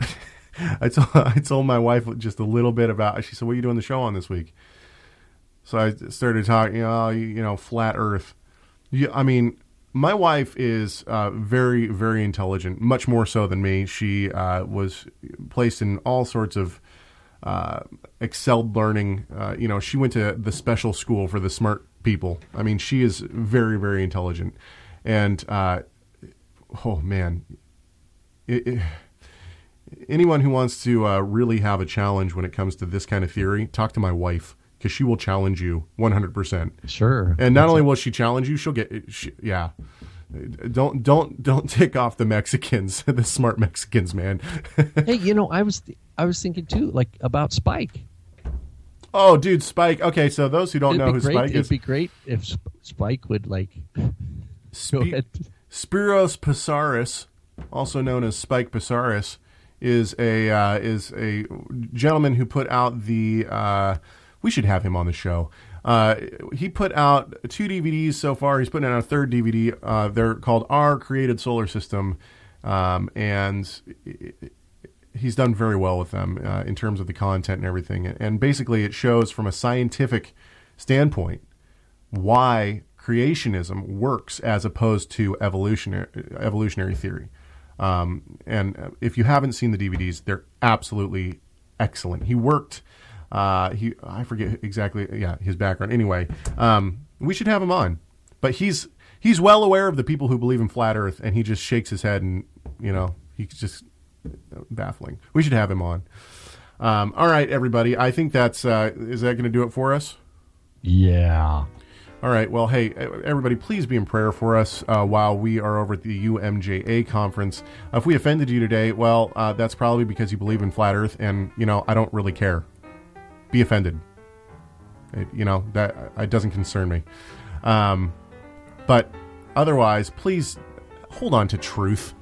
[0.80, 3.22] I told I told my wife just a little bit about.
[3.24, 4.54] She said, "What are you doing the show on this week?"
[5.64, 6.76] So I started talking.
[6.76, 8.34] You know, you, you know flat Earth.
[8.90, 9.56] Yeah, I mean,
[9.92, 13.86] my wife is uh, very very intelligent, much more so than me.
[13.86, 15.06] She uh, was
[15.48, 16.80] placed in all sorts of
[17.42, 17.80] uh,
[18.20, 19.26] excelled learning.
[19.34, 22.40] Uh, you know, she went to the special school for the smart people.
[22.54, 24.54] I mean, she is very, very intelligent.
[25.04, 25.82] And, uh,
[26.84, 27.44] oh man,
[28.46, 28.82] it, it,
[30.08, 33.24] anyone who wants to uh, really have a challenge when it comes to this kind
[33.24, 36.70] of theory, talk to my wife because she will challenge you 100%.
[36.86, 37.36] Sure.
[37.38, 39.70] And not only will she challenge you, she'll get, she, yeah.
[40.70, 44.40] Don't don't don't tick off the Mexicans, the smart Mexicans, man.
[45.04, 45.82] hey, you know, I was
[46.20, 48.04] I was thinking too, like about Spike.
[49.14, 50.02] Oh, dude, Spike.
[50.02, 52.44] Okay, so those who don't It'd know who great, Spike it'd is, be great if
[52.44, 53.70] Sp- Spike would like.
[53.96, 55.24] Ahead.
[55.70, 57.24] Spiros Psarris,
[57.72, 59.38] also known as Spike Psarris,
[59.80, 61.46] is a uh, is a
[61.94, 63.46] gentleman who put out the.
[63.48, 63.96] Uh,
[64.42, 65.50] we should have him on the show.
[65.86, 66.16] Uh,
[66.52, 68.58] he put out two DVDs so far.
[68.58, 69.74] He's putting out a third DVD.
[69.82, 72.18] Uh, they're called Our Created Solar System,
[72.62, 73.80] um, and
[75.14, 78.06] he's done very well with them uh, in terms of the content and everything.
[78.06, 80.34] And basically, it shows from a scientific
[80.76, 81.42] standpoint
[82.10, 86.06] why creationism works as opposed to evolutionary
[86.38, 87.28] evolutionary theory.
[87.78, 91.40] Um, and if you haven't seen the DVDs, they're absolutely
[91.78, 92.24] excellent.
[92.24, 92.82] He worked.
[93.32, 95.08] Uh, he I forget exactly.
[95.12, 95.92] Yeah, his background.
[95.92, 96.28] Anyway,
[96.58, 97.98] um, we should have him on.
[98.40, 98.88] But he's
[99.18, 101.90] he's well aware of the people who believe in flat Earth, and he just shakes
[101.90, 102.44] his head, and
[102.80, 103.84] you know he just
[104.70, 105.18] baffling.
[105.32, 106.02] We should have him on.
[106.78, 107.96] Um, all right, everybody.
[107.96, 110.16] I think that's uh, is that going to do it for us?
[110.82, 111.66] Yeah.
[112.22, 112.50] All right.
[112.50, 116.02] Well, hey, everybody, please be in prayer for us uh, while we are over at
[116.02, 117.62] the UMJA conference.
[117.94, 120.94] Uh, if we offended you today, well, uh, that's probably because you believe in flat
[120.94, 122.64] Earth, and you know I don't really care.
[123.50, 123.98] Be offended.
[125.14, 127.02] It, you know that it doesn't concern me.
[127.62, 128.12] Um,
[128.86, 129.10] but
[129.56, 130.58] otherwise, please
[131.10, 132.14] hold on to truth.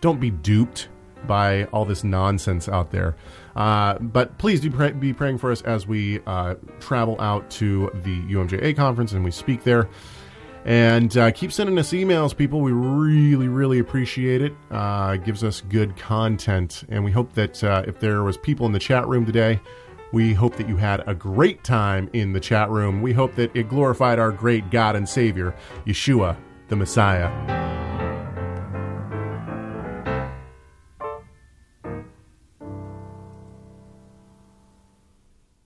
[0.00, 0.88] Don't be duped
[1.26, 3.16] by all this nonsense out there.
[3.56, 7.90] Uh, but please do pray, be praying for us as we uh, travel out to
[8.04, 9.88] the UMJA conference and we speak there.
[10.64, 12.60] And uh, keep sending us emails, people.
[12.60, 14.54] We really, really appreciate it.
[14.70, 16.84] Uh, it gives us good content.
[16.88, 19.60] And we hope that uh, if there was people in the chat room today,
[20.12, 23.02] we hope that you had a great time in the chat room.
[23.02, 25.54] We hope that it glorified our great God and Savior,
[25.86, 26.36] Yeshua,
[26.68, 27.77] the Messiah.